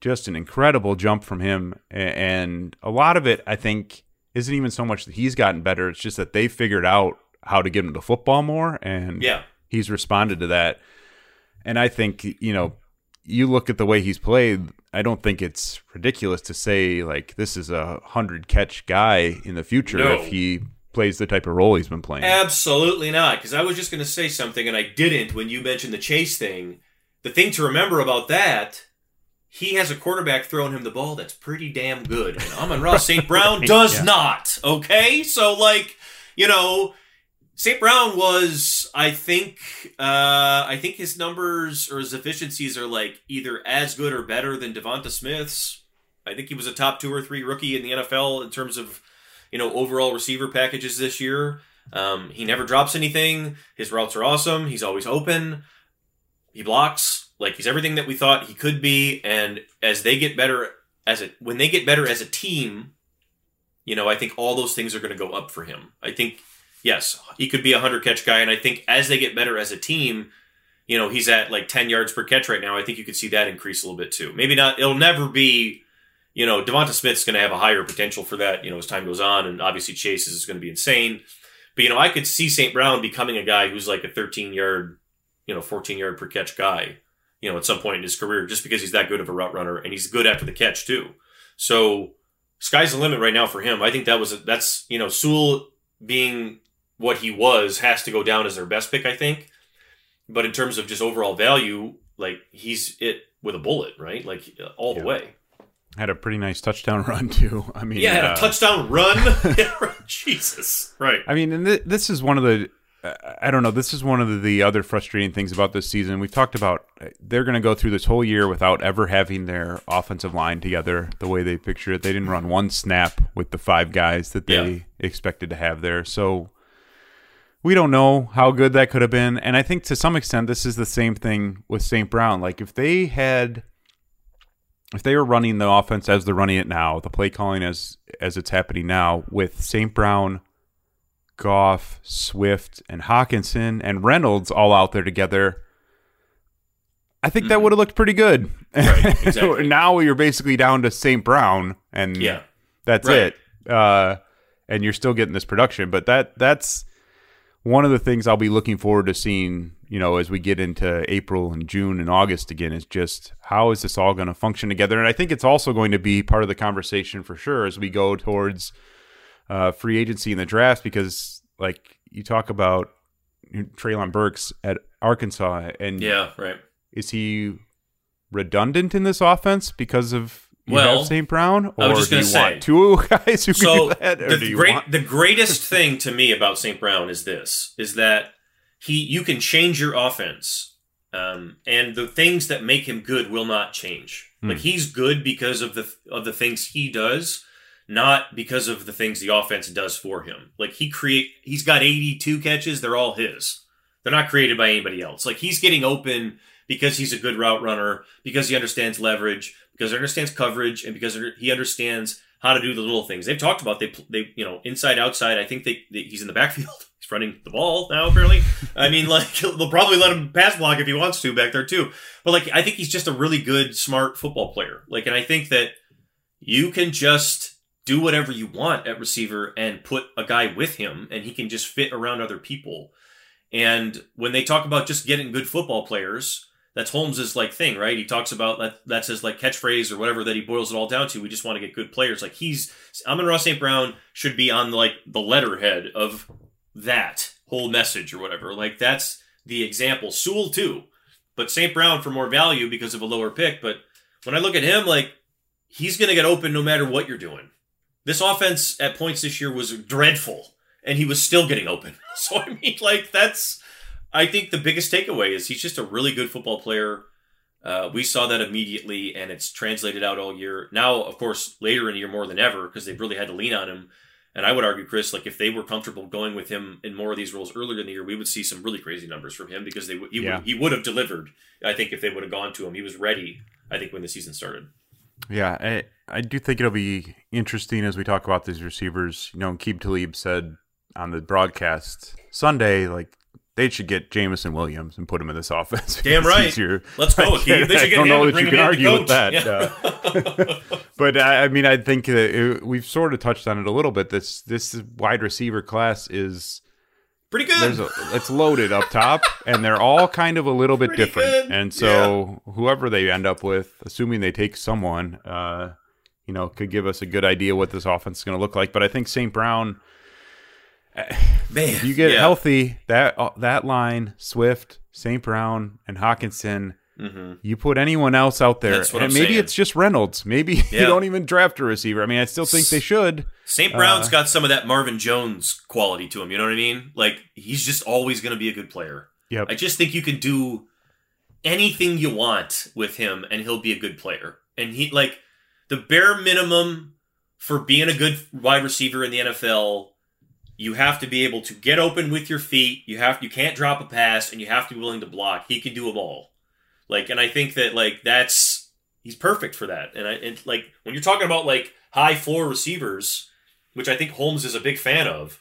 [0.00, 4.04] just an incredible jump from him, and a lot of it, I think,
[4.34, 5.88] isn't even so much that he's gotten better.
[5.88, 9.42] It's just that they figured out how to get him the football more, and Yeah.
[9.68, 10.80] he's responded to that.
[11.64, 12.74] And I think you know,
[13.24, 14.68] you look at the way he's played.
[14.92, 19.54] I don't think it's ridiculous to say like this is a hundred catch guy in
[19.54, 20.14] the future No.
[20.14, 20.60] if he
[20.98, 22.24] plays the type of role he's been playing.
[22.24, 23.36] Absolutely not.
[23.38, 25.98] Because I was just going to say something and I didn't when you mentioned the
[25.98, 26.80] chase thing.
[27.22, 28.82] The thing to remember about that,
[29.48, 32.34] he has a quarterback throwing him the ball that's pretty damn good.
[32.42, 33.28] And Amon Ross St.
[33.28, 34.02] Brown does Yeah.
[34.02, 34.58] not.
[34.64, 35.22] Okay?
[35.22, 35.94] So, like,
[36.34, 36.94] you know,
[37.54, 37.78] St.
[37.78, 39.58] Brown was, I think,
[40.00, 44.56] uh, I think his numbers or his efficiencies are like either as good or better
[44.56, 45.84] than DeVonta Smith's.
[46.26, 48.76] I think he was a top two or three rookie in the NFL in terms
[48.76, 49.00] of,
[49.50, 51.60] you know, overall receiver packages this year.
[51.92, 53.56] Um, he never drops anything.
[53.74, 54.66] His routes are awesome.
[54.66, 55.64] He's always open.
[56.52, 59.20] He blocks like he's everything that we thought he could be.
[59.24, 60.70] And as they get better
[61.06, 62.92] as a when they get better as a team,
[63.84, 65.92] you know, I think all those things are going to go up for him.
[66.02, 66.40] I think
[66.82, 69.58] yes, he could be a hundred catch guy, and I think as they get better
[69.58, 70.30] as a team,
[70.86, 72.76] you know, he's at like ten yards per catch right now.
[72.76, 74.32] I think you could see that increase a little bit too.
[74.34, 74.78] Maybe not.
[74.78, 75.84] It'll never be.
[76.38, 78.64] You know, DeVonta Smith's going to have a higher potential for that.
[78.64, 81.20] You know, as time goes on, and obviously Chase is going to be insane.
[81.74, 82.72] But you know, I could see St.
[82.72, 85.00] Brown becoming a guy who's like a 13 yard,
[85.48, 86.98] you know, 14 yard per catch guy.
[87.40, 89.32] You know, at some point in his career, just because he's that good of a
[89.32, 91.08] route runner and he's good after the catch too.
[91.56, 92.12] So,
[92.60, 93.82] sky's the limit right now for him.
[93.82, 95.70] I think that was that's you know, Sewell
[96.04, 96.60] being
[96.98, 99.04] what he was has to go down as their best pick.
[99.06, 99.50] I think,
[100.28, 104.24] but in terms of just overall value, like he's it with a bullet, right?
[104.24, 105.06] Like all the Yeah.
[105.06, 105.34] way.
[105.96, 107.64] Had a pretty nice touchdown run too.
[107.74, 109.16] I mean, Yeah, had uh, a touchdown run.
[110.06, 111.20] Jesus, right?
[111.26, 112.70] I mean, and th- this is one of the.
[113.02, 113.70] uh, I don't know.
[113.70, 116.18] This is one of the, the other frustrating things about this season.
[116.20, 119.46] We've talked about uh, they're going to go through this whole year without ever having
[119.46, 122.02] their offensive line together the way they picture it.
[122.02, 124.78] They didn't run one snap with the five guys that they Yeah.
[125.00, 126.04] expected to have there.
[126.04, 126.50] So
[127.62, 129.36] we don't know how good that could have been.
[129.38, 132.08] And I think to some extent, this is the same thing with St.
[132.08, 132.40] Brown.
[132.40, 133.62] Like if they had
[134.94, 137.98] if they were running the offense as they're running it now, the play calling as
[138.20, 139.92] as it's happening now, with St.
[139.94, 140.40] Brown,
[141.36, 145.62] Goff, Swift, and Hockenson and Reynolds all out there together,
[147.22, 148.50] I think that would have looked pretty good.
[148.74, 149.04] Mm-hmm.
[149.06, 149.66] Right, exactly.
[149.68, 151.24] now you're basically down to St.
[151.24, 152.42] Brown, and Yeah.
[152.84, 153.34] that's Right.
[153.66, 153.70] it.
[153.72, 154.16] Uh,
[154.68, 156.84] and you're still getting this production, but that that's
[157.68, 159.72] one of the things I'll be looking forward to seeing.
[159.90, 163.70] You know, as we get into April and June and August again, is just how
[163.70, 164.98] is this all going to function together?
[164.98, 167.78] And I think it's also going to be part of the conversation for sure as
[167.78, 168.72] we go towards
[169.48, 172.90] uh, free agency in the draft, because like you talk about
[173.54, 176.56] Treylon Burks at Arkansas, and Yeah, right.
[176.92, 177.54] is he
[178.30, 181.28] redundant in this offense because of you Well, have St.
[181.28, 182.40] Brown, I was or just do you say.
[182.52, 184.90] want two guys who So can do that, or the great, want?
[184.92, 186.78] the greatest thing to me about St.
[186.80, 188.32] Brown is this: is that
[188.78, 190.76] he you can change your offense,
[191.12, 194.30] um, and the things that make him good will not change.
[194.42, 194.50] Hmm.
[194.50, 197.44] Like he's good because of the of the things he does,
[197.88, 200.52] not because of the things the offense does for him.
[200.58, 203.64] Like he create, he's got eighty two catches; they're all his.
[204.04, 205.26] They're not created by anybody else.
[205.26, 206.38] Like he's getting open
[206.68, 210.92] because he's a good route runner, because he understands leverage, because he understands coverage, and
[210.92, 213.26] because he understands how to do the little things.
[213.26, 215.38] They've talked about they they you know inside outside.
[215.38, 216.68] I think they, they he's in the backfield.
[217.00, 218.08] He's running the ball now.
[218.08, 218.42] Apparently,
[218.74, 221.64] I mean like they'll probably let him pass block if he wants to back there
[221.64, 221.92] too.
[222.24, 224.82] But like I think he's just a really good, smart football player.
[224.88, 225.70] Like, and I think that
[226.40, 227.54] you can just
[227.84, 231.48] do whatever you want at receiver and put a guy with him, and he can
[231.48, 232.90] just fit around other people.
[233.52, 236.47] And when they talk about just getting good football players,
[236.78, 237.98] that's Holmes's like thing, right?
[237.98, 238.80] He talks about that.
[238.86, 241.20] That's his like catchphrase or whatever that he boils it all down to.
[241.20, 242.22] We just want to get good players.
[242.22, 242.72] Like he's
[243.04, 243.58] Amon-Ra St.
[243.58, 246.30] Brown should be on like the letterhead of
[246.76, 248.54] that whole message or whatever.
[248.54, 250.12] Like that's the example.
[250.12, 250.84] Sewell too,
[251.34, 251.74] but St.
[251.74, 253.60] Brown for more value because of a lower pick.
[253.60, 253.78] But
[254.22, 255.10] when I look at him, like
[255.66, 257.50] he's to get open no matter what you're doing.
[258.04, 260.54] This offense at points this year was dreadful,
[260.84, 261.96] and he was still getting open.
[262.18, 263.62] So I mean, like that's
[264.12, 267.02] I think the biggest takeaway is he's just a really good football player.
[267.62, 270.68] Uh, we saw that immediately, and it's translated out all year.
[270.72, 273.34] Now, of course, later in the year more than ever because they've really had to
[273.34, 273.88] lean on him.
[274.34, 277.10] And I would argue, Chris, like if they were comfortable going with him in more
[277.10, 279.48] of these roles earlier in the year, we would see some really crazy numbers from
[279.48, 280.36] him because they would he, Yeah.
[280.36, 281.30] would, he would have delivered.
[281.64, 283.40] I think if they would have gone to him, he was ready.
[283.70, 284.68] I think when the season started.
[285.28, 289.30] Yeah, I, I do think it'll be interesting as we talk about these receivers.
[289.34, 290.56] You know, Aqib Talib said
[290.94, 293.17] on the broadcast Sunday, like
[293.58, 296.00] they should get Jameson Williams and put him in this offense.
[296.00, 296.46] Damn right.
[296.46, 296.82] easier.
[296.96, 297.68] Let's go, I, Keith.
[297.68, 299.32] They should I get don't know that you can argue with that.
[299.34, 300.70] coach.
[300.72, 303.66] uh, but I, I mean, I think that it, we've sort of touched on it
[303.66, 304.10] a little bit.
[304.10, 306.62] This this wide receiver class is
[307.30, 307.80] Pretty good.
[307.80, 311.28] a, it's loaded up top, and they're all kind of a little bit Pretty different.
[311.28, 311.50] good.
[311.50, 315.74] And so whoever they end up with, assuming they take someone, uh,
[316.26, 318.54] you know, could give us a good idea what this offense is going to look
[318.54, 318.72] like.
[318.72, 319.32] But I think St.
[319.32, 319.80] Brown,
[321.50, 322.18] Man, you get yeah.
[322.18, 325.22] healthy, that uh, that line, Swift, St.
[325.22, 326.74] Brown, and Hockenson.
[326.98, 327.34] Mm-hmm.
[327.42, 329.38] You put anyone else out there, That's what and I'm maybe saying.
[329.44, 330.26] it's just Reynolds.
[330.26, 330.80] Maybe Yeah.
[330.80, 332.02] you don't even draft a receiver.
[332.02, 333.24] I mean, I still think they should.
[333.44, 333.72] St.
[333.72, 336.32] Brown's got some of that Marvin Jones quality to him.
[336.32, 336.90] You know what I mean?
[336.96, 339.08] Like he's just always going to be a good player.
[339.30, 339.46] Yep.
[339.48, 340.66] I just think you can do
[341.44, 344.38] anything you want with him, and he'll be a good player.
[344.56, 345.20] And he like
[345.68, 346.94] the bare minimum
[347.36, 349.90] for being a good wide receiver in the NFL.
[350.58, 352.82] You have to be able to get open with your feet.
[352.84, 355.44] You have you can't drop a pass, and you have to be willing to block.
[355.46, 356.32] He can do them all.
[356.88, 358.70] Like, and I think that like that's
[359.04, 359.94] he's perfect for that.
[359.94, 363.30] And I and like when you're talking about like high floor receivers,
[363.74, 365.40] which I think Holmes is a big fan of,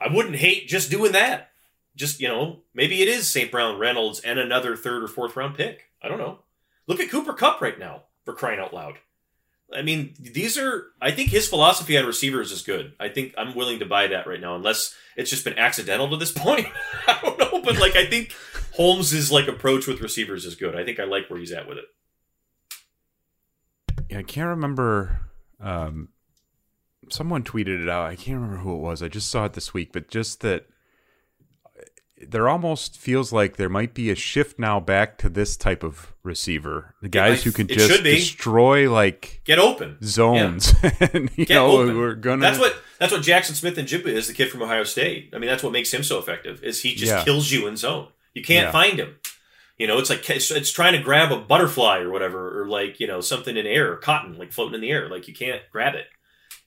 [0.00, 1.50] I wouldn't hate just doing that.
[1.96, 3.50] Just you know, maybe it is St.
[3.50, 5.90] Brown, Reynolds, and another third or fourth round pick.
[6.00, 6.38] I don't know.
[6.86, 8.94] Look at Cooper Kupp right now for crying out loud.
[9.74, 10.86] I mean, these are.
[11.00, 12.92] I think his philosophy on receivers is good.
[13.00, 16.16] I think I'm willing to buy that right now, unless it's just been accidental to
[16.16, 16.66] this point.
[17.06, 18.32] I don't know, but like I think
[18.74, 20.76] Holmes's like approach with receivers is good.
[20.76, 21.84] I think I like where he's at with it.
[24.10, 25.20] Yeah, I can't remember.
[25.60, 26.08] Um,
[27.08, 28.06] someone tweeted it out.
[28.06, 29.02] I can't remember who it was.
[29.02, 30.66] I just saw it this week, but just that
[32.28, 36.12] there almost feels like there might be a shift now back to this type of
[36.22, 36.94] receiver.
[37.02, 39.98] The guys who can just destroy like Get open.
[40.02, 40.74] zones.
[41.00, 41.96] and, you Get know, open.
[41.98, 42.42] we're gonna.
[42.42, 45.30] That's what that's what Jaxon Smith-Njigba is, the kid from Ohio State.
[45.34, 46.62] I mean, that's what makes him so effective.
[46.62, 47.24] Is he just Yeah.
[47.24, 48.08] kills you in zone.
[48.34, 48.72] You can't Yeah.
[48.72, 49.16] find him.
[49.78, 53.00] You know, it's like it's, it's trying to grab a butterfly or whatever, or like
[53.00, 55.08] you know something in air, cotton like floating in the air.
[55.08, 56.06] Like you can't grab it.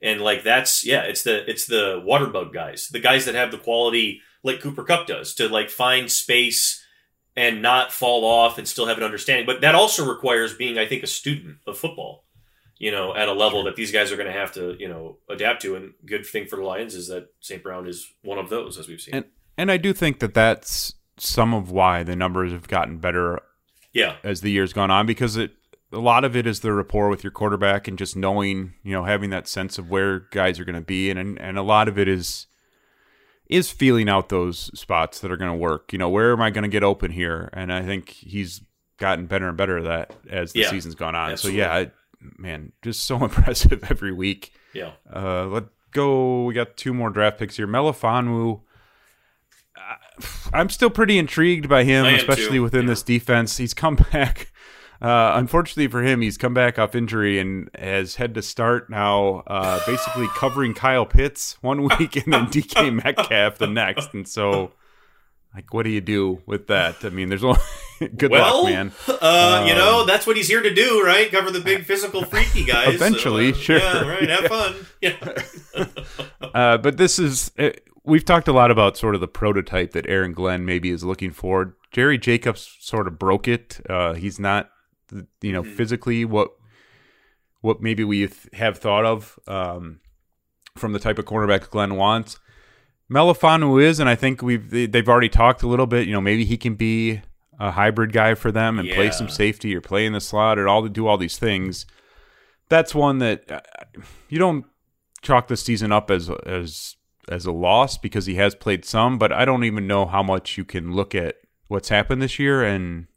[0.01, 3.51] And like that's yeah, it's the it's the water bug guys, the guys that have
[3.51, 6.83] the quality like Cooper Kupp does to like find space
[7.35, 9.45] and not fall off and still have an understanding.
[9.45, 12.23] But that also requires being, I think, a student of football.
[12.77, 15.17] You know, at a level that these guys are going to have to you know
[15.29, 15.75] adapt to.
[15.75, 17.63] And good thing for the Lions is that St.
[17.63, 19.15] Brown is one of those, as we've seen.
[19.15, 19.25] and
[19.57, 23.41] and I do think that that's some of why the numbers have gotten better
[23.93, 25.51] yeah, as the years gone on because it
[25.93, 29.05] a lot of it is the rapport with your quarterback and just knowing you know
[29.05, 31.87] having that sense of where guys are going to be and, and and a lot
[31.87, 32.47] of it is
[33.47, 36.49] is feeling out those spots that are going to work you know where am i
[36.49, 38.61] going to get open here and i think he's
[38.97, 41.61] gotten better and better at that as the Yeah, season's gone on absolutely.
[41.61, 41.91] so yeah I,
[42.37, 44.91] man just so impressive every week yeah.
[45.13, 45.65] uh, let
[45.95, 46.43] go.
[46.43, 47.67] We got two more draft picks here.
[47.67, 48.61] Melifonwu.
[50.53, 52.89] I'm still pretty intrigued by him, especially too, within yeah.
[52.89, 53.57] this defense.
[53.57, 54.51] He's come back.
[55.05, 59.43] Uh, unfortunately for him, he's come back off injury and has had to start now,
[59.45, 64.15] uh, basically covering Kyle Pitts one week and then DK Metcalf the next.
[64.15, 64.71] And so,
[65.53, 67.05] like, what do you do with that?
[67.05, 67.59] I mean, there's only
[68.17, 68.91] good well, luck, man.
[69.07, 71.31] Uh, you Um, know that's what he's here to do, right?
[71.31, 72.95] Cover the big physical freaky guys.
[72.95, 73.77] Eventually, So, uh, sure.
[73.77, 74.29] Yeah, right.
[74.29, 74.75] Have fun.
[75.01, 75.87] Yeah.
[76.41, 77.69] Uh, but this is uh,
[78.03, 81.31] we've talked a lot about sort of the prototype that Aaron Glenn maybe is looking
[81.31, 81.75] for.
[81.91, 83.79] Jerry Jacobs sort of broke it.
[83.89, 84.69] Uh, he's not,
[85.41, 85.75] you know, Mhm.
[85.75, 86.49] physically what
[87.61, 89.99] what maybe we have thought of um,
[90.77, 92.37] from the type of cornerback Glenn wants.
[93.11, 96.07] Melifonwu is, and I think we've they- they've already talked a little bit.
[96.07, 97.21] You know, maybe he can be
[97.59, 100.67] a hybrid guy for them and play some safety or play in the slot or
[100.67, 101.85] all to do all these things.
[102.69, 103.61] That's one that uh,
[104.27, 104.65] you don't
[105.21, 106.95] chalk the season up as as
[107.29, 110.57] as a loss because he has played some, but I don't even know how much
[110.57, 111.35] you can look at
[111.67, 113.07] what's happened this year and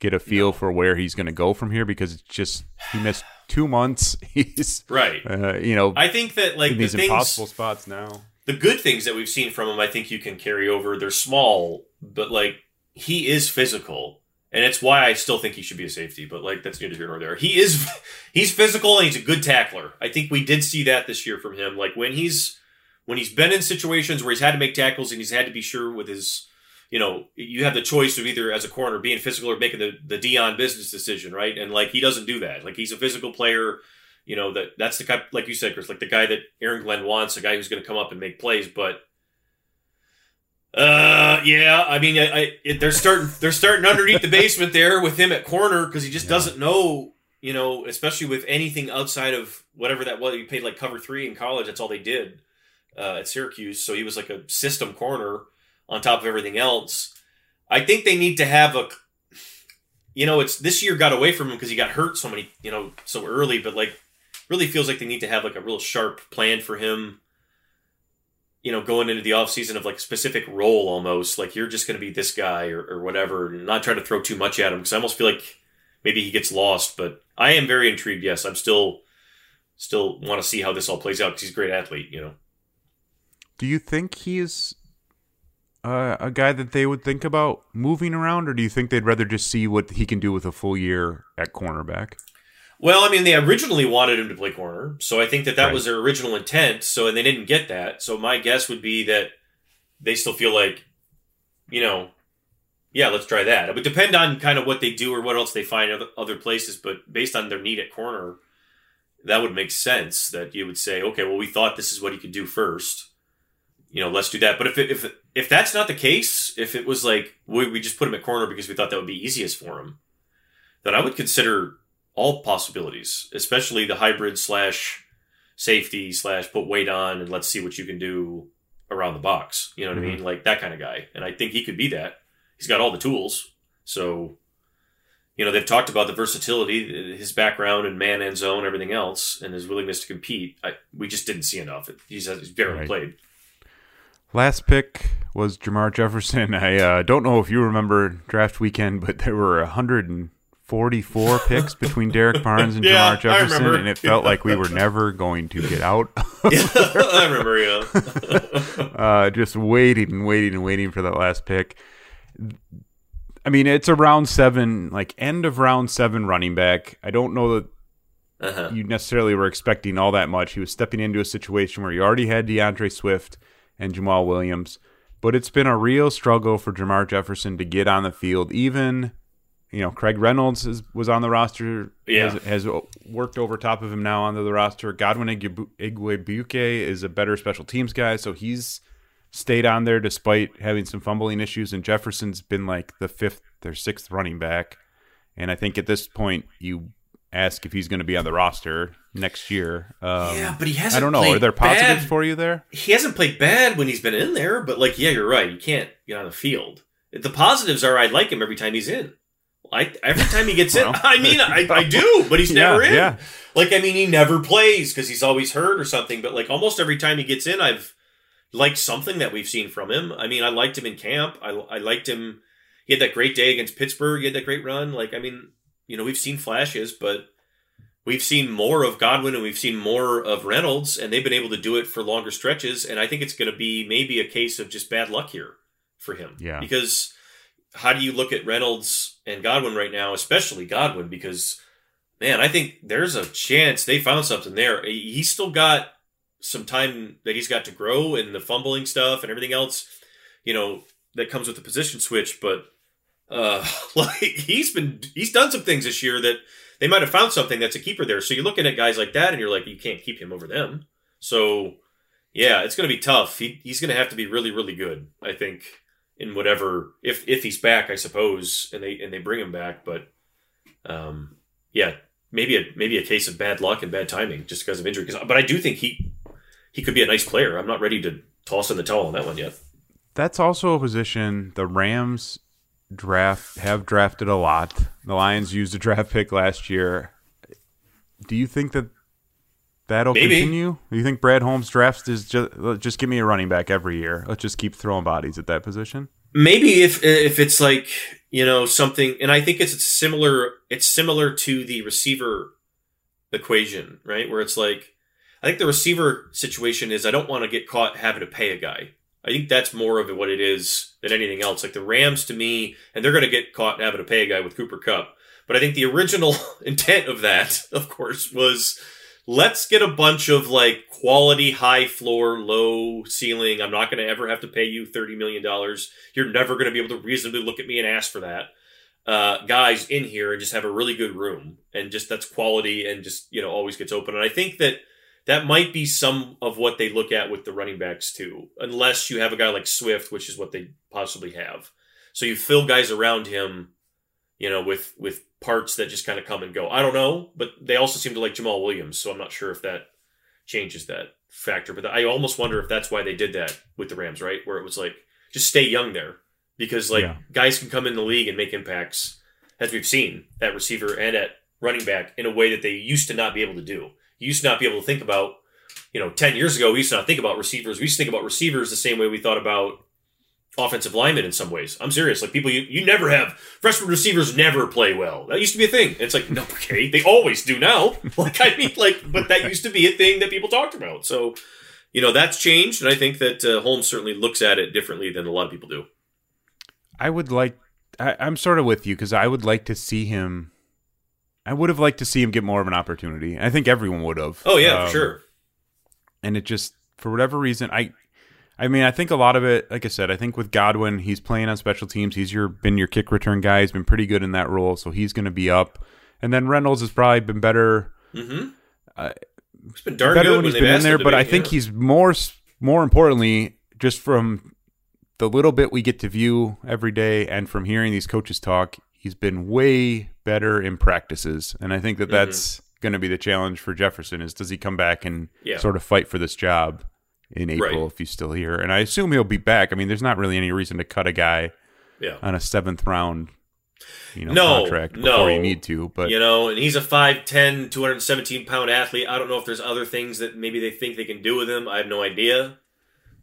[0.00, 0.52] get a feel No.
[0.52, 4.16] for where he's going to go from here because it's just he missed two months.
[4.32, 5.22] He's Right.
[5.28, 8.22] uh, you know I think that like these things, impossible spots now.
[8.46, 10.98] the good things that we've seen from him, I think you can carry over.
[10.98, 12.56] They're small, but like
[12.94, 14.20] he is physical,
[14.52, 16.24] and it's why I still think he should be a safety.
[16.26, 17.36] But like that's neither here nor there.
[17.36, 17.88] He is
[18.32, 19.92] he's physical and he's a good tackler.
[20.00, 21.76] I think we did see that this year from him.
[21.76, 22.58] Like when he's
[23.06, 25.52] when he's been in situations where he's had to make tackles and he's had to
[25.52, 26.46] be sure with his.
[26.90, 29.80] You know, you have the choice of either as a corner being physical or making
[29.80, 31.56] the, the Deion business decision, right?
[31.58, 32.64] And like he doesn't do that.
[32.64, 33.78] Like he's a physical player
[34.24, 36.82] you know that that's the guy like you said chris like the guy that aaron
[36.82, 39.00] glenn wants a guy who's going to come up and make plays but
[40.74, 45.00] uh yeah i mean i, I it, they're starting they're starting underneath the basement there
[45.02, 46.30] with him at corner because he just Yeah.
[46.30, 50.76] doesn't know you know especially with anything outside of whatever that was he played like
[50.76, 52.42] cover three in college that's all they did
[52.98, 55.40] uh, at syracuse so he was like a system corner
[55.88, 57.14] on top of everything else.
[57.70, 58.88] I think they need to have a
[60.18, 62.50] you know, it's this year got away from him because he got hurt so many,
[62.60, 63.96] you know, so early, but like
[64.48, 67.20] really feels like they need to have like a real sharp plan for him.
[68.60, 71.94] You know, going into the offseason of like specific role almost, like you're just going
[71.94, 74.72] to be this guy or, or whatever, and not try to throw too much at
[74.72, 75.60] him because I almost feel like
[76.02, 76.96] maybe he gets lost.
[76.96, 78.24] But I am very intrigued.
[78.24, 79.02] Yes, I'm still
[79.76, 82.08] still want to see how this all plays out because he's a great athlete.
[82.10, 82.34] You know.
[83.56, 84.74] Do you think he's
[85.88, 89.06] uh, a guy that they would think about moving around, or do you think they'd
[89.06, 92.14] rather just see what he can do with a full year at cornerback?
[92.78, 95.66] Well, I mean, they originally wanted him to play corner, so I think that that
[95.66, 95.74] right.
[95.74, 96.84] was their original intent.
[96.84, 98.02] So, and they didn't get that.
[98.02, 99.30] So, my guess would be that
[100.00, 100.84] they still feel like,
[101.70, 102.10] you know,
[102.92, 103.70] yeah, let's try that.
[103.70, 106.06] It would depend on kind of what they do or what else they find other,
[106.16, 106.76] other places.
[106.76, 108.36] But based on their need at corner,
[109.24, 110.28] that would make sense.
[110.28, 113.06] That you would say, okay, well, we thought this is what he could do first.
[113.90, 114.58] You know, let's do that.
[114.58, 117.78] But if it, if if that's not the case, if it was like we, we
[117.78, 119.98] just put him at corner because we thought that would be easiest for him,
[120.82, 121.74] then I would consider
[122.14, 125.04] all possibilities, especially the hybrid slash
[125.54, 128.48] safety slash put weight on and let's see what you can do
[128.90, 129.72] around the box.
[129.76, 130.10] You know what mm-hmm.
[130.10, 130.24] I mean?
[130.24, 131.06] Like that kind of guy.
[131.14, 132.14] And I think he could be that.
[132.56, 133.52] He's got all the tools.
[133.84, 134.38] So,
[135.36, 139.40] you know, they've talked about the versatility, his background and man and zone, everything else,
[139.40, 140.58] and his willingness to compete.
[140.64, 141.88] I, we just didn't see enough.
[142.08, 142.86] He's, he's barely right.
[142.88, 143.14] played.
[144.32, 146.54] Last pick was Jermar Jefferson.
[146.54, 150.30] I uh, don't know if you remember draft weekend, but there were 100
[150.64, 154.68] 44 picks between Derrick Barnes and yeah, Jermar Jefferson, and it felt like we were
[154.68, 156.10] never going to get out.
[156.50, 158.84] yeah, I remember, yeah.
[158.94, 161.78] uh, just waiting and waiting and waiting for that last pick.
[163.46, 166.98] I mean, it's a round seven, like end of round seven running back.
[167.02, 167.66] I don't know that
[168.40, 168.70] uh-huh.
[168.74, 170.52] you necessarily were expecting all that much.
[170.52, 173.38] He was stepping into a situation where you already had D'Andre Swift
[173.78, 174.78] and Jamaal Williams,
[175.20, 179.12] but it's been a real struggle for Jermar Jefferson to get on the field, even
[179.70, 181.92] you know, Craig Reynolds is, was on the roster.
[182.06, 182.30] Yeah.
[182.30, 182.68] Has, has,
[183.06, 184.92] worked over top of him now onto the roster.
[184.92, 188.80] Godwin Igwebuike is a better special teams guy, so he's
[189.30, 191.72] stayed on there despite having some fumbling issues.
[191.72, 194.78] And Jefferson's been like the fifth or sixth running back.
[195.36, 196.90] And I think at this point, you
[197.32, 199.94] ask if he's going to be on the roster next year.
[200.00, 201.02] Um, yeah, but he hasn't.
[201.02, 201.34] I don't know.
[201.34, 202.08] Are there positives bad.
[202.08, 202.64] for you there?
[202.70, 205.50] He hasn't played bad when he's been in there, but like, yeah, you're right.
[205.50, 206.84] You can't get on the field.
[207.12, 209.14] The positives are I like him every time he's in.
[209.70, 212.82] I every time he gets well, in, I mean, I, I do, but he's never
[212.82, 212.94] yeah, in.
[212.94, 213.16] Yeah.
[213.54, 216.22] Like, I mean, he never plays because he's always hurt or something.
[216.22, 217.94] But like, almost every time he gets in, I've
[218.52, 220.12] liked something that we've seen from him.
[220.12, 221.36] I mean, I liked him in camp.
[221.42, 222.40] I, I liked him.
[222.86, 224.20] He had that great day against Pittsburgh.
[224.20, 224.92] He had that great run.
[224.92, 225.48] Like, I mean,
[225.88, 227.26] you know, we've seen flashes, but
[228.04, 231.50] we've seen more of Godwin and we've seen more of Reynolds, and they've been able
[231.50, 232.84] to do it for longer stretches.
[232.84, 235.54] And I think it's going to be maybe a case of just bad luck here
[235.98, 236.36] for him.
[236.38, 237.12] Yeah, because
[237.74, 241.08] how do you look at Reynolds and Godwin right now, especially Godwin?
[241.08, 241.60] Because
[242.20, 244.84] man, I think there's a chance they found something there.
[244.84, 245.88] He's still got
[246.40, 249.86] some time that he's got to grow in the fumbling stuff and everything else,
[250.44, 250.82] you know,
[251.14, 252.40] that comes with the position switch.
[252.40, 252.64] But
[253.30, 256.36] uh, like he's been he's done some things this year that
[256.80, 258.20] they might have found something that's a keeper there.
[258.20, 260.46] So you're looking at guys like that and you're like, you can't keep him over
[260.46, 260.86] them.
[261.20, 261.74] So
[262.32, 263.38] yeah, it's going to be tough.
[263.38, 265.64] He, he's going to have to be really, really good, I think
[266.18, 269.84] in whatever if if he's back, I suppose, and they and they bring him back.
[269.84, 270.08] But
[270.84, 271.36] um,
[271.72, 271.94] yeah,
[272.30, 275.06] maybe a maybe a case of bad luck and bad timing just because of injury.
[275.26, 276.12] But I do think he
[276.72, 277.56] he could be a nice player.
[277.56, 279.54] I'm not ready to toss in the towel on that one yet.
[280.14, 282.40] That's also a position the Rams
[282.94, 284.74] draft have drafted a lot.
[285.04, 287.12] The Lions used a draft pick last year.
[288.26, 288.88] Do you think that
[289.86, 290.36] that'll Maybe.
[290.40, 290.76] continue?
[290.90, 293.98] Do you think Brad Holmes drafts is just just give me a running back every
[293.98, 294.24] year?
[294.28, 296.08] Let's just keep throwing bodies at that position.
[296.34, 297.88] Maybe if if it's like
[298.30, 300.52] you know something, and I think it's similar.
[300.68, 302.54] It's similar to the receiver
[303.32, 304.28] equation, right?
[304.28, 304.94] Where it's like
[305.42, 308.50] I think the receiver situation is I don't want to get caught having to pay
[308.50, 308.90] a guy.
[309.24, 311.62] I think that's more of what it is than anything else.
[311.62, 314.26] Like the Rams to me, and they're going to get caught having to pay a
[314.26, 315.14] guy with Cooper Kupp.
[315.46, 318.78] But I think the original intent of that, of course, was
[319.28, 324.10] let's get a bunch of like quality high floor low ceiling i'm not going to
[324.10, 325.42] ever have to pay you $30 million
[326.14, 328.46] you're never going to be able to reasonably look at me and ask for that
[329.06, 332.86] uh, guys in here and just have a really good room and just that's quality
[332.86, 334.76] and just you know always gets open and i think that
[335.28, 339.08] that might be some of what they look at with the running backs too unless
[339.08, 341.70] you have a guy like swift which is what they possibly have
[342.12, 343.68] so you fill guys around him
[344.38, 346.68] you know with with parts that just kind of come and go.
[346.68, 349.50] I don't know, but they also seem to like Jamaal Williams, so I'm not sure
[349.50, 349.82] if that
[350.46, 351.72] changes that factor.
[351.72, 354.40] But I almost wonder if that's why they did that with the Rams, right?
[354.44, 354.96] Where it was like
[355.32, 356.16] just stay young there
[356.56, 357.16] because like Yeah.
[357.30, 359.20] guys can come in the league and make impacts
[359.60, 363.08] as we've seen at receiver and at running back in a way that they used
[363.08, 363.90] to not be able to do.
[364.18, 365.34] You used to not be able to think about,
[365.92, 367.78] you know, 10 years ago, we used to not think about receivers.
[367.78, 369.84] We used to think about receivers the same way we thought about
[370.58, 371.76] offensive linemen in some ways.
[371.80, 372.20] I'm serious.
[372.20, 375.26] Like people, you, you never have freshman receivers never play well.
[375.26, 375.94] That used to be a thing.
[376.00, 377.96] It's like, no, okay, they always do now.
[378.16, 381.06] Like, I mean, like, but that used to be a thing that people talked about.
[381.06, 381.36] So,
[381.92, 382.82] you know, that's changed.
[382.82, 385.52] And I think that uh, Holmes certainly looks at it differently than a lot of
[385.52, 385.84] people do.
[386.98, 387.56] I would like.
[388.00, 390.50] I, I'm sort of with you because I would like to see him.
[391.48, 393.38] I would have liked to see him get more of an opportunity.
[393.38, 394.42] I think everyone would have.
[394.44, 395.20] Oh, yeah, Um, for sure.
[396.22, 397.92] and it just for whatever reason i
[398.58, 400.98] i mean i think a lot of it like i said i think with godwin
[400.98, 404.04] he's playing on special teams he's your been your kick return guy he's been pretty
[404.04, 405.78] good in that role so he's going to be up
[406.20, 408.48] and then reynolds has probably been better Mm-hmm.
[408.96, 409.10] Uh,
[409.68, 411.50] it's been darn better good when he's been in there but be, i think yeah.
[411.52, 412.12] he's more
[412.58, 414.54] more importantly just from
[415.18, 418.76] the little bit we get to view every day and from hearing these coaches talk
[418.98, 422.12] he's been way better in practices and i think that Mm-hmm.
[422.26, 425.56] that's going to be the challenge for jefferson is does he come back and Yeah.
[425.58, 426.84] sort of fight for this job
[427.30, 427.92] in april Right.
[427.92, 430.36] if he's still here and i assume he'll be back i mean there's not really
[430.36, 431.50] any reason to cut a guy
[432.00, 432.16] yeah.
[432.22, 433.28] on a seventh round
[434.14, 435.02] you know No, contract no.
[435.02, 439.06] before you need to but you know, and he's a 5'10", 217 pound athlete.
[439.08, 441.48] I don't know if there's other things that maybe they think they can do with
[441.48, 441.68] him.
[441.68, 442.58] I have no idea.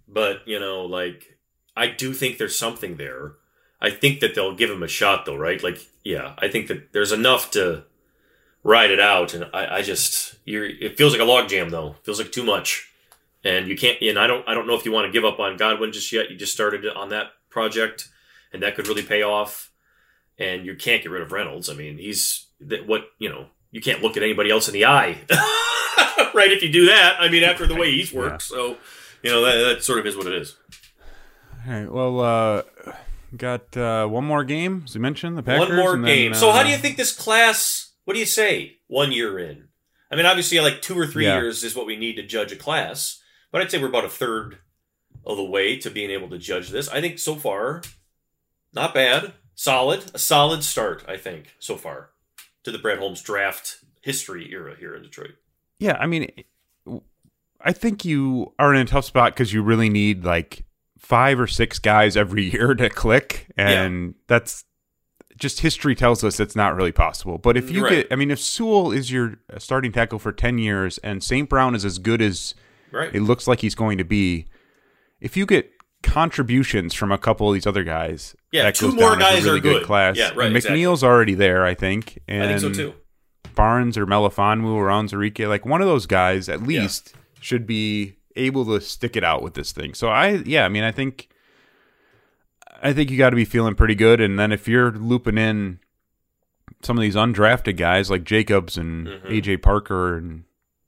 [0.08, 1.38] But, you know, like,
[1.76, 3.34] I do think there's something there.
[3.82, 5.62] I think that they'll give him a shot, though, right?
[5.62, 7.84] Like, yeah, I think that there's enough to
[8.64, 9.34] ride it out.
[9.34, 11.96] And I, I just, you're, it feels like a logjam, though.
[12.04, 12.90] feels like too much.
[13.44, 15.40] And you can't, and I don't, I don't know if you want to give up
[15.40, 16.32] on Godwin just yet.
[16.32, 18.10] You just started on that project,
[18.52, 19.72] and that could really pay off
[20.38, 21.70] and you can't get rid of Reynolds.
[21.70, 23.48] I mean, he's that what you know.
[23.72, 25.18] You can't look at anybody else in the eye,
[26.34, 26.50] right?
[26.52, 28.78] If you do that, I mean, after the way he's worked, so
[29.22, 30.56] you know that, that sort of is what it is.
[31.68, 32.62] all right well uh
[33.38, 36.34] got uh one more game as you mentioned the packers One more then, game.
[36.34, 37.92] so, how uh, do you think this class?
[38.06, 38.78] What do you say?
[38.88, 39.68] One year in.
[40.12, 41.36] I mean, obviously, like two or three Yeah.
[41.38, 43.22] years is what we need to judge a class,
[43.52, 44.60] but I'd say we're about a third
[45.26, 46.88] of the way to being able to judge this.
[46.90, 47.82] I think so far,
[48.74, 51.04] not bad, solid, a solid start.
[51.08, 52.12] I think so far
[52.64, 55.36] to the Brad Holmes draft history era here in Detroit.
[55.80, 56.32] Yeah, I mean,
[57.60, 60.64] I think you are in a tough spot because you really need like
[61.06, 64.64] five or six guys every year to click, and that's
[65.38, 67.38] just history tells us it's not really possible.
[67.38, 67.92] But if you Right.
[67.92, 71.50] get, I mean, if Sewell is your uh, starting tackle for ten years and St.
[71.50, 72.56] Brown is as good as
[72.92, 73.14] Right.
[73.14, 74.46] it looks like he's going to be,
[75.20, 75.70] if you get
[76.02, 79.34] contributions from a couple of these other guys, Yeah, that two more down as a
[79.34, 79.84] guys really are good.
[79.84, 80.16] class.
[80.18, 80.82] Yeah, right, And exactly.
[80.82, 82.20] McNeill's already there, I think.
[82.28, 82.94] And I think so too.
[83.56, 88.66] Barnes or Melifonwu or Onwuzurike, like one of those guys at least should be able
[88.66, 89.94] to stick it out with this thing.
[89.94, 91.30] So I yeah, I mean I think
[92.82, 95.80] I think you got to be feeling pretty good and then if you're looping in
[96.82, 99.32] some of these undrafted guys like Jacobs and Mhm.
[99.32, 100.44] AJ Parker and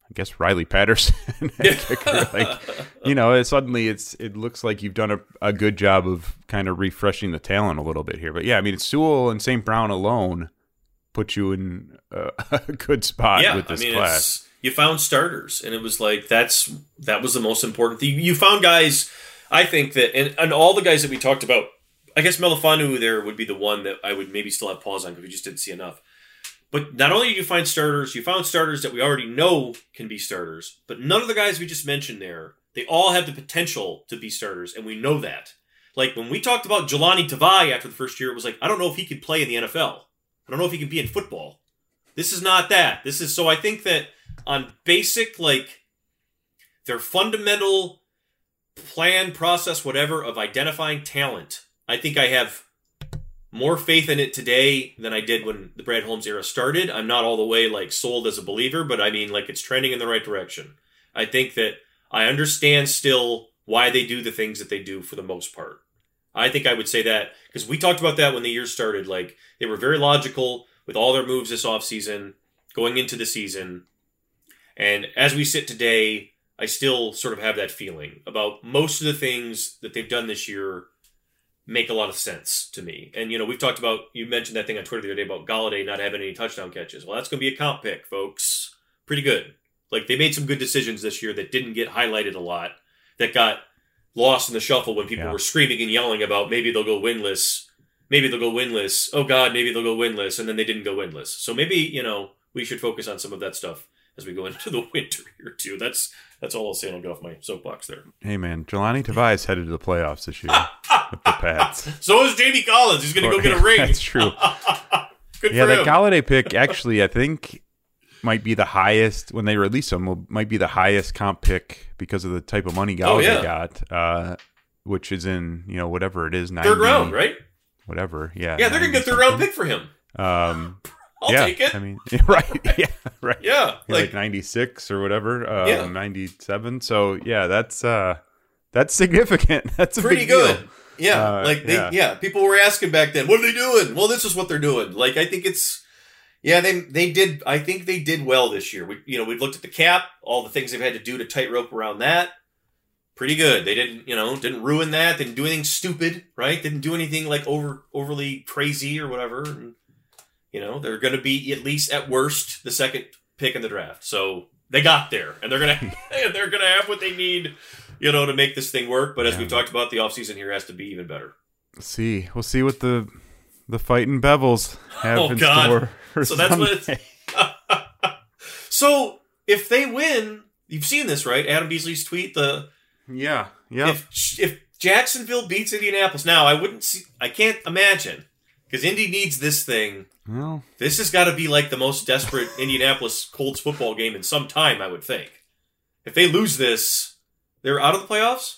[0.09, 1.15] I guess Riley Patterson
[1.61, 2.59] kicker, like
[3.03, 6.37] you know, it, suddenly it's it looks like you've done a, a good job of
[6.47, 8.31] kind of refreshing the talent a little bit here.
[8.31, 9.65] But yeah, I mean, Sewell and St.
[9.65, 10.49] Brown alone
[11.11, 12.31] put you in a,
[12.69, 14.46] a good spot yeah, with this I mean, class.
[14.67, 18.19] You found starters, and it was like that's that was the most important thing.
[18.19, 19.09] You found guys.
[19.49, 21.67] I think that, and, and all the guys that we talked about.
[22.17, 25.05] I guess Melifonwu there would be the one that I would maybe still have pause
[25.05, 26.01] on because we just didn't see enough.
[26.69, 30.09] But not only did you find starters, you found starters that we already know can
[30.09, 30.81] be starters.
[30.85, 34.19] But none of the guys we just mentioned there, they all have the potential to
[34.19, 35.53] be starters, and we know that.
[35.95, 38.67] Like when we talked about Jahlani Tavai after the first year, it was like I
[38.67, 39.99] don't know if he could play in the NFL.
[40.45, 41.61] I don't know if he can be in football.
[42.15, 43.05] This is not that.
[43.05, 44.07] This is so I think that
[44.45, 45.81] on basic like
[46.85, 48.01] their fundamental
[48.75, 52.63] plan, process, whatever of identifying talent, I think I have
[53.51, 56.89] more faith in it today than I did when the Brad Holmes era started.
[56.89, 59.61] I'm not all the way like sold as a believer, but I mean like it's
[59.61, 60.75] trending in the right direction.
[61.15, 61.75] I think that
[62.11, 65.79] I understand still why they do the things that they do for the most part.
[66.35, 69.07] I think I would say that because we talked about that when the year started.
[69.07, 72.33] Like they were very logical with all their moves this offseason,
[72.73, 73.85] going into the season.
[74.77, 79.07] And as we sit today, I still sort of have that feeling about most of
[79.07, 80.85] the things that they've done this year
[81.65, 83.11] make a lot of sense to me.
[83.15, 85.25] And you know, we've talked about you mentioned that thing on Twitter the other day
[85.25, 87.05] about Golladay not having any touchdown catches.
[87.05, 88.73] Well, that's going to be a comp pick, folks.
[89.05, 89.55] Pretty good.
[89.91, 92.71] Like they made some good decisions this year that didn't get highlighted a lot.
[93.19, 93.59] That got
[94.15, 95.31] lost in the shuffle when people Yeah.
[95.31, 97.65] were screaming and yelling about maybe they'll go winless.
[98.09, 99.09] Maybe they'll go winless.
[99.11, 101.27] Oh God, maybe they'll go winless, and then they didn't go winless.
[101.27, 103.87] So maybe you know we should focus on some of that stuff
[104.17, 105.77] as we go into the winter here too.
[105.77, 106.87] That's that's all I'll say.
[106.87, 108.03] and I'll get off my soapbox there.
[108.21, 110.53] Hey man, Jahlani Tavai is headed to the playoffs this year.
[111.11, 111.89] with the Pats.
[112.05, 113.01] So is Jamie Collins.
[113.03, 113.77] He's going to go get a ring.
[113.85, 114.31] That's true.
[115.39, 115.85] Good yeah, that him.
[115.85, 117.63] Golladay pick actually, I think,
[118.23, 120.25] might be the highest when they release him.
[120.29, 123.41] Might be the highest comp pick because of the type of money Golladay Oh, yeah.
[123.43, 124.35] got, uh,
[124.83, 127.35] which is in you know whatever it is, 90, Third round, right?
[127.85, 129.87] Whatever, yeah, Yeah, they're going to get third round pick for him.
[130.17, 130.81] Um,
[131.21, 131.73] I'll yeah, take it.
[131.75, 131.97] I mean,
[132.27, 132.85] right, yeah,
[133.21, 133.37] right.
[133.41, 135.87] yeah, like, like, ninety six or whatever, um, Yeah.
[135.87, 136.79] ninety seven.
[136.81, 138.17] So yeah, that's uh,
[138.71, 139.75] that's significant.
[139.77, 140.45] That's pretty big deal.
[140.45, 140.69] good.
[140.99, 141.89] Yeah, Uh, like they, yeah.
[141.91, 142.15] yeah.
[142.15, 143.93] people were asking back then, what are they doing?
[143.95, 144.93] Well, this is what they're doing.
[144.93, 145.83] Like I think it's,
[146.41, 147.43] yeah, they they did.
[147.45, 148.85] I think they did well this year.
[148.85, 151.17] We, you know, we've looked at the cap, all the things they've had to do
[151.19, 152.29] to tightrope around that.
[153.15, 153.65] Pretty good.
[153.65, 155.17] They didn't, you know, didn't ruin that.
[155.17, 156.61] Didn't do anything stupid, right?
[156.61, 159.43] Didn't do anything like over overly crazy or whatever.
[159.43, 159.73] And,
[160.51, 163.05] you know, they're going to be at least at worst the second
[163.37, 164.03] pick in the draft.
[164.03, 165.79] So they got there, and they're gonna
[166.33, 167.55] they're gonna have what they need,
[167.99, 169.15] you know, to make this thing work.
[169.15, 169.41] But as Yeah.
[169.41, 171.35] we've talked about, the offseason here has to be even better.
[171.79, 172.29] see.
[172.33, 173.07] We'll see what the
[173.69, 175.65] the fighting Bevells have Oh, in God.
[176.13, 176.25] store.
[176.25, 177.01] So that's what Sunday.
[178.69, 181.45] So if they win, you've seen this, right?
[181.47, 182.33] Adam Beasley's tweet.
[182.33, 182.69] The
[183.07, 183.89] Yeah, yeah.
[183.89, 184.07] if
[184.39, 187.01] if Jacksonville beats Indianapolis now, I wouldn't see.
[187.19, 188.25] I can't imagine
[188.69, 190.05] because Indy needs this thing.
[190.27, 194.23] well, This has got to be like the most desperate Indianapolis Colts football game in
[194.23, 194.81] some time.
[194.81, 195.31] I would think.
[196.05, 197.15] If they lose this,
[197.63, 198.57] they're out of the playoffs.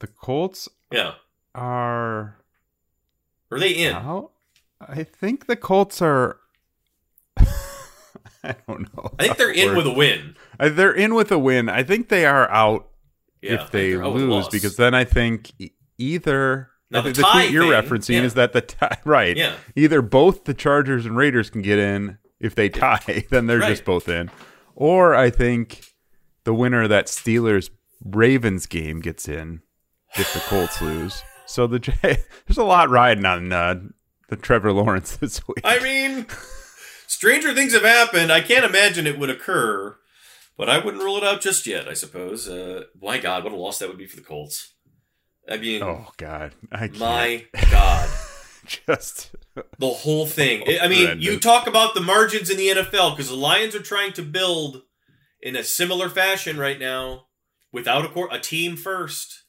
[0.00, 1.14] the Colts Yeah,
[1.54, 2.36] are
[3.50, 3.94] are they in?
[3.94, 4.30] out.
[4.80, 6.38] I think the Colts are.
[7.38, 9.10] I don't know.
[9.18, 10.36] I think they're in with a win.
[10.60, 11.68] Uh, They're in with a win.
[11.70, 12.88] I think they are out
[13.40, 17.00] Yeah, if they they're out with a lose because then I think e- either Now,
[17.00, 18.22] the the, tweet you're thing, referencing yeah.
[18.22, 19.56] is that the tie right Yeah.
[19.74, 23.84] either both the Chargers and Raiders can get in if they tie then they're just
[23.84, 24.30] both in
[24.74, 25.84] or I think
[26.44, 27.70] the winner of that Steelers
[28.04, 29.62] Ravens game gets in
[30.16, 33.74] if the Colts lose so the J- there's a lot riding on uh,
[34.28, 36.26] the Trevor Lawrence this week I mean,
[37.06, 38.30] stranger things have happened.
[38.32, 39.96] I can't imagine it would occur,
[40.56, 41.88] but I wouldn't rule it out just yet.
[41.88, 42.48] I suppose.
[42.48, 44.73] Uh, my God, what a loss that would be for the Colts.
[45.50, 48.08] I mean, oh God I can't my God,
[48.66, 49.34] just
[49.78, 50.64] the whole thing.
[50.80, 54.12] I- mean, you talk about the margins in the NFL because the Lions are trying
[54.14, 54.82] to build
[55.40, 57.26] in a similar fashion right now
[57.72, 59.42] without a a team first.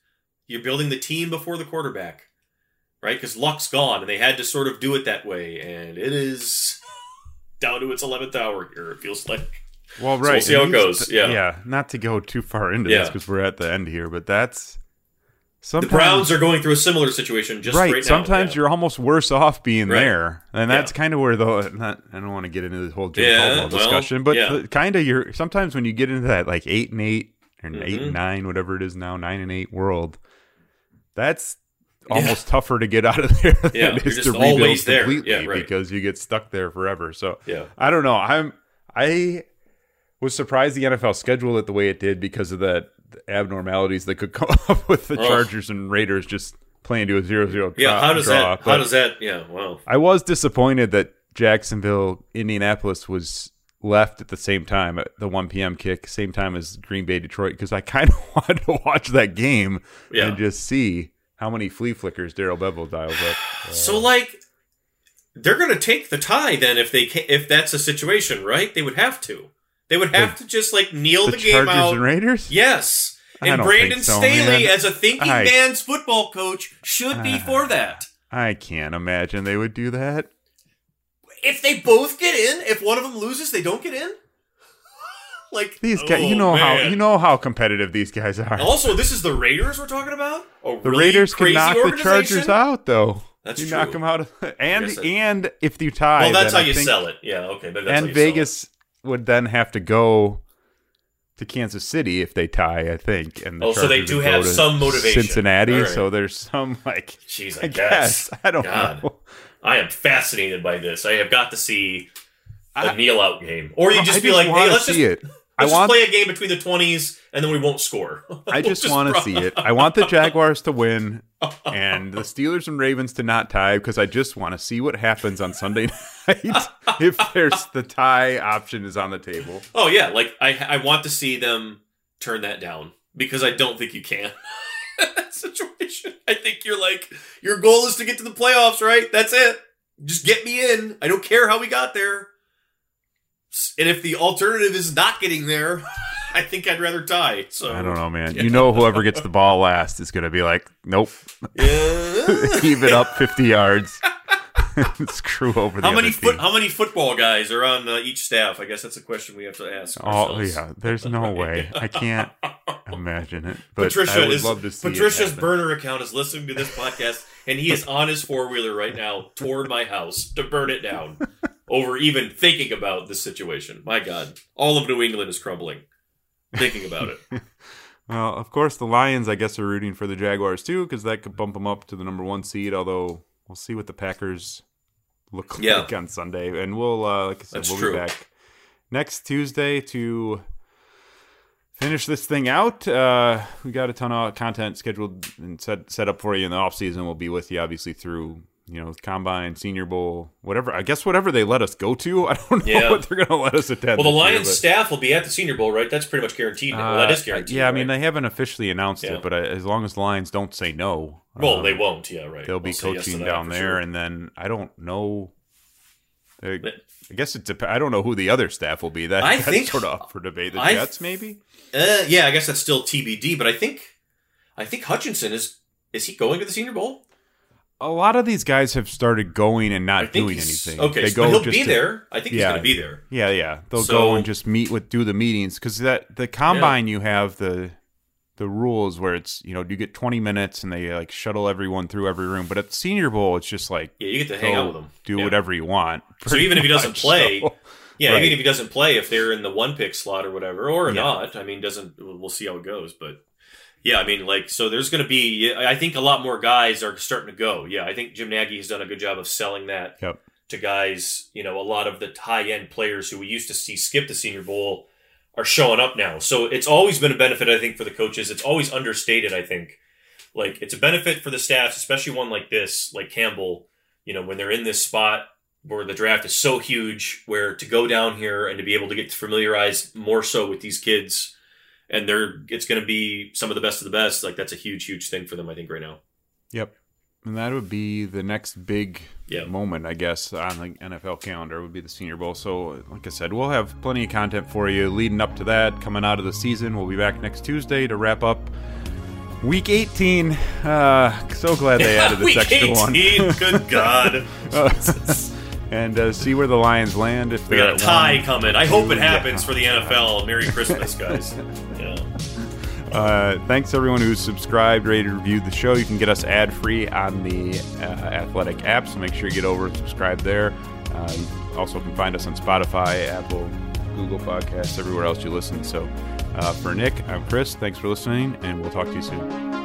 [0.48, 2.24] You're building the team before the quarterback,
[3.02, 3.16] right?
[3.16, 6.14] Because Luck's gone, and they had to sort of do it that way, and it
[6.14, 6.80] is
[7.60, 8.92] down to its eleventh hour here.
[8.92, 9.64] It feels like.
[10.02, 10.44] Well, So we'll right.
[10.44, 11.28] see how it goes, yeah.
[11.30, 11.56] yeah.
[11.64, 13.00] Not to go too far into Yeah.
[13.00, 14.78] this because we're at the end here, but that's
[15.68, 18.04] sometimes The Browns are going through a similar situation just right, right.
[18.04, 18.08] now.
[18.08, 18.56] sometimes yeah.
[18.62, 20.00] you're almost worse off being Right.
[20.00, 20.98] there, and that's Yeah.
[20.98, 21.70] kind of where the.
[21.74, 24.36] Not, I don't want to get into this whole Jim Yeah, Caldwell well, discussion, but
[24.36, 24.62] yeah.
[24.70, 28.00] kind of you're sometimes when you get into that like eight and eight or eight
[28.00, 28.04] Mhm.
[28.04, 30.18] and nine, whatever it is now, nine and eight world.
[31.16, 31.58] That's
[32.12, 34.86] almost tougher to get out of there than Yeah, it you're just to rebuild always
[34.86, 35.04] there.
[35.06, 35.62] completely right.
[35.62, 37.12] because you get stuck there forever.
[37.14, 37.66] So yeah.
[37.78, 38.16] I don't know.
[38.16, 38.54] I'm
[38.96, 39.44] I
[40.22, 42.88] was surprised the NFL scheduled it the way it did because of the
[43.28, 45.28] abnormalities that could come up with the Ugh.
[45.28, 47.74] Chargers and Raiders just playing to a zero zero.
[47.78, 48.34] Yeah, draw, how does draw.
[48.34, 48.60] that?
[48.60, 49.22] How But does that?
[49.22, 53.52] Yeah, well, I was disappointed that Jacksonville, Indianapolis was
[53.82, 55.76] left at the same time at the 1 p.m.
[55.76, 59.36] kick, same time as Green Bay, Detroit, because I kind of wanted to watch that
[59.36, 59.82] game
[60.12, 60.28] Yeah.
[60.30, 63.36] and just see how many flea flickers Darrell Bevell dials up.
[63.68, 64.38] Uh, So like
[65.36, 68.74] they're going to take the tie then if they can, if that's a situation, right?
[68.74, 69.50] They would have to.
[69.90, 71.94] They would have to just like kneel the the, game Chargers out.
[71.94, 72.52] and Raiders?
[72.52, 73.12] yes.
[73.42, 74.72] And Brandon so, Staley man.
[74.76, 77.44] as a thinking I- man's football coach should be Ah.
[77.46, 78.06] for that.
[78.32, 80.28] I can't imagine they would do that.
[81.44, 84.12] If they both get in, if one of them loses, they don't get in?
[85.52, 88.60] like These guys, oh, you know how you know how competitive these guys are.
[88.60, 90.46] Also, this is the Raiders we're talking about?
[90.64, 93.22] A The really Raiders can knock the Chargers out, though.
[93.44, 93.78] That's you true.
[93.78, 96.88] knock them out, of, and and if you tie, Well, that's how I you think-
[96.88, 97.18] sell it.
[97.22, 97.68] Yeah, okay.
[97.70, 98.26] Maybe that's how and you sell it.
[98.32, 98.70] Vegas
[99.06, 100.42] would then have to go
[101.38, 102.92] to Kansas City if they tie.
[102.92, 103.46] I think.
[103.46, 105.24] And the Oh, so they do have some motivation.
[105.24, 105.88] Cincinnati, right.
[105.88, 108.30] so there's some like Jeez, I, I guess.
[108.30, 109.04] guess I don't God.
[109.04, 109.16] know.
[109.64, 111.06] I am fascinated by this.
[111.06, 112.10] I have got to see
[112.76, 115.04] a I- kneel out game, or you I just be like, "Hey, let's just, see
[115.06, 115.24] it.
[115.58, 118.26] I let's just want play a game between the twenties, and then we won't score."
[118.48, 119.54] I We'll just want to see it.
[119.58, 121.22] I want the Jaguars to win
[121.66, 124.96] and the Steelers and Ravens to not tie because I just want to see what
[124.96, 125.88] happens on Sunday
[126.28, 126.68] night
[127.00, 129.62] if there's the tie option is on the table.
[129.74, 131.82] Oh yeah, like I I want to see them
[132.20, 134.32] turn that down because I don't think you can.
[135.00, 136.14] that situation.
[136.28, 139.12] I think you're like your goal is to get to the playoffs, right?
[139.12, 139.60] That's it.
[140.04, 140.98] Just get me in.
[141.02, 142.28] I don't care how we got there.
[143.78, 145.82] And if the alternative is not getting there,
[146.34, 147.46] I think I'd rather die.
[147.50, 148.36] So I don't know, man.
[148.36, 151.10] You know, whoever gets the ball last is going to be like, nope,
[151.56, 151.66] Yeah.
[152.84, 154.00] it up 50 yards,
[155.10, 156.40] screw over the how many foot?
[156.40, 158.60] How many football guys are on uh, each staff?
[158.60, 159.98] I guess that's a question we have to ask.
[160.04, 160.56] Oh ourselves.
[160.56, 161.70] yeah, there's no way.
[161.76, 162.32] I can't
[162.92, 163.58] imagine it.
[163.76, 166.76] But Patricia I would is love to see Patricia's burner account is listening to this
[166.76, 170.70] podcast, and he is on his four wheeler right now toward my house to burn
[170.70, 171.18] it down.
[171.68, 173.82] Over even thinking about this situation.
[173.86, 175.80] My God, all of New England is crumbling.
[176.56, 177.42] Thinking about it.
[178.08, 181.24] Well, of course, the Lions, I guess, are rooting for the Jaguars too, because that
[181.24, 182.72] could bump them up to the number one seed.
[182.72, 184.64] Although we'll see what the Packers
[185.32, 185.80] look Yeah.
[185.80, 187.92] like on Sunday, and we'll, uh, like I said, That's we'll true.
[187.92, 188.28] be back
[188.92, 190.42] next Tuesday to
[191.74, 192.88] finish this thing out.
[192.88, 196.52] Uh, we got a ton of content scheduled and set set up for you in
[196.52, 197.06] the off season.
[197.06, 198.44] We'll be with you obviously through.
[198.68, 200.74] You know, combine, Senior Bowl, whatever.
[200.74, 202.28] I guess whatever they let us go to.
[202.30, 202.90] I don't know Yeah.
[202.90, 204.00] what they're going to let us attend.
[204.02, 205.88] Well, the this year, Lions staff will be at the Senior Bowl, right?
[205.90, 206.74] That's pretty much guaranteed.
[206.76, 207.56] well, that is Uh, guaranteed.
[207.58, 207.96] Yeah, I mean right?
[208.00, 209.16] they haven't officially announced Yeah.
[209.18, 212.10] it, but uh, as long as the Lions don't say no, well, um, they won't.
[212.10, 212.46] Yeah, right.
[212.48, 213.80] They'll be say yes coaching that down there, sure.
[213.80, 215.32] and then I don't know.
[216.44, 216.60] I
[217.16, 219.08] guess it dep- I don't know who the other staff will be.
[219.08, 220.54] That I that's think- sort of up for debate.
[220.54, 221.40] The I- Jets, maybe.
[221.74, 223.38] Uh, yeah, I guess that's still TBD.
[223.38, 223.82] But I think,
[224.58, 225.58] I think Hutchinson is.
[225.94, 227.06] Is he going to the Senior Bowl?
[227.82, 230.80] A lot of these guys have started going and not doing anything.
[230.80, 232.08] Okay, they so go he'll just be to- there.
[232.12, 233.04] I think he's going to be there.
[233.10, 233.60] Yeah, yeah.
[233.70, 237.02] They'll So- go and just meet with do the meetings because that the combine you
[237.02, 237.72] have the
[238.38, 241.48] the rules where it's you know do you get 20 minutes and they like shuttle
[241.48, 244.28] everyone through every room, but at the Senior Bowl it's just like Yeah, you get
[244.30, 245.24] to hang out with them do Yeah.
[245.26, 246.04] whatever you want.
[246.28, 247.56] So even if he doesn't play, so-
[247.98, 248.24] Yeah, Right.
[248.24, 250.90] even if he doesn't play, if they're in the one pick slot or whatever, or
[250.90, 251.02] Yeah.
[251.02, 252.92] not, I mean, doesn't we'll see how it goes.
[252.92, 253.24] But
[253.86, 255.54] yeah, I mean, like, so there's going to be.
[255.56, 257.66] I think a lot more guys are starting to go.
[257.66, 260.20] Yeah, I think Jim Nagy has done a good job of selling that Yep.
[260.50, 261.30] to guys.
[261.34, 264.08] You know, a lot of the high end players who we used to see skip
[264.08, 264.88] the Senior Bowl
[265.38, 266.18] are showing up now.
[266.18, 268.32] So it's always been a benefit, I think, for the coaches.
[268.32, 269.78] It's always understated, I think.
[270.34, 273.68] Like it's a benefit for the staffs, especially one like this, like Campbell.
[274.04, 275.28] You know, when they're in this spot
[275.62, 278.88] where the draft is so huge, where to go down here and to be able
[278.90, 281.35] to get familiarized more so with these kids,
[281.90, 284.24] and they're it's going to be some of the best of the best.
[284.24, 286.00] Like that's a huge, huge thing for them, I think, right now.
[286.52, 286.76] Yep.
[287.26, 289.46] And that would be the next big Yeah.
[289.46, 292.36] moment, I guess, on the NFL calendar would be the Senior Bowl.
[292.36, 295.82] So, like I said, we'll have plenty of content for you leading up to that,
[295.82, 296.78] coming out of the season.
[296.78, 298.40] We'll be back next Tuesday to wrap up
[299.44, 300.34] Week 18.
[300.64, 302.96] Uh, so glad they added this extra one.
[302.96, 304.24] 18, good God.
[305.76, 307.34] and uh, see where the Lions land.
[307.34, 308.24] If We got a tie one.
[308.26, 308.56] coming.
[308.56, 309.04] I hope it Yeah.
[309.12, 310.26] happens for the NFL.
[310.26, 311.36] Merry Christmas, guys.
[311.80, 311.96] Yeah.
[312.98, 315.74] Uh, thanks everyone who's subscribed, rated, reviewed the show.
[315.74, 319.36] You can get us ad free on the uh, Athletic app, so make sure you
[319.36, 320.54] get over and subscribe there.
[320.94, 323.50] Uh, you also can find us on Spotify, Apple,
[323.98, 325.62] Google Podcasts, everywhere else you listen.
[325.66, 325.90] So
[326.36, 327.56] uh, for Nick, I'm Chris.
[327.56, 329.65] Thanks for listening, and we'll talk to you soon.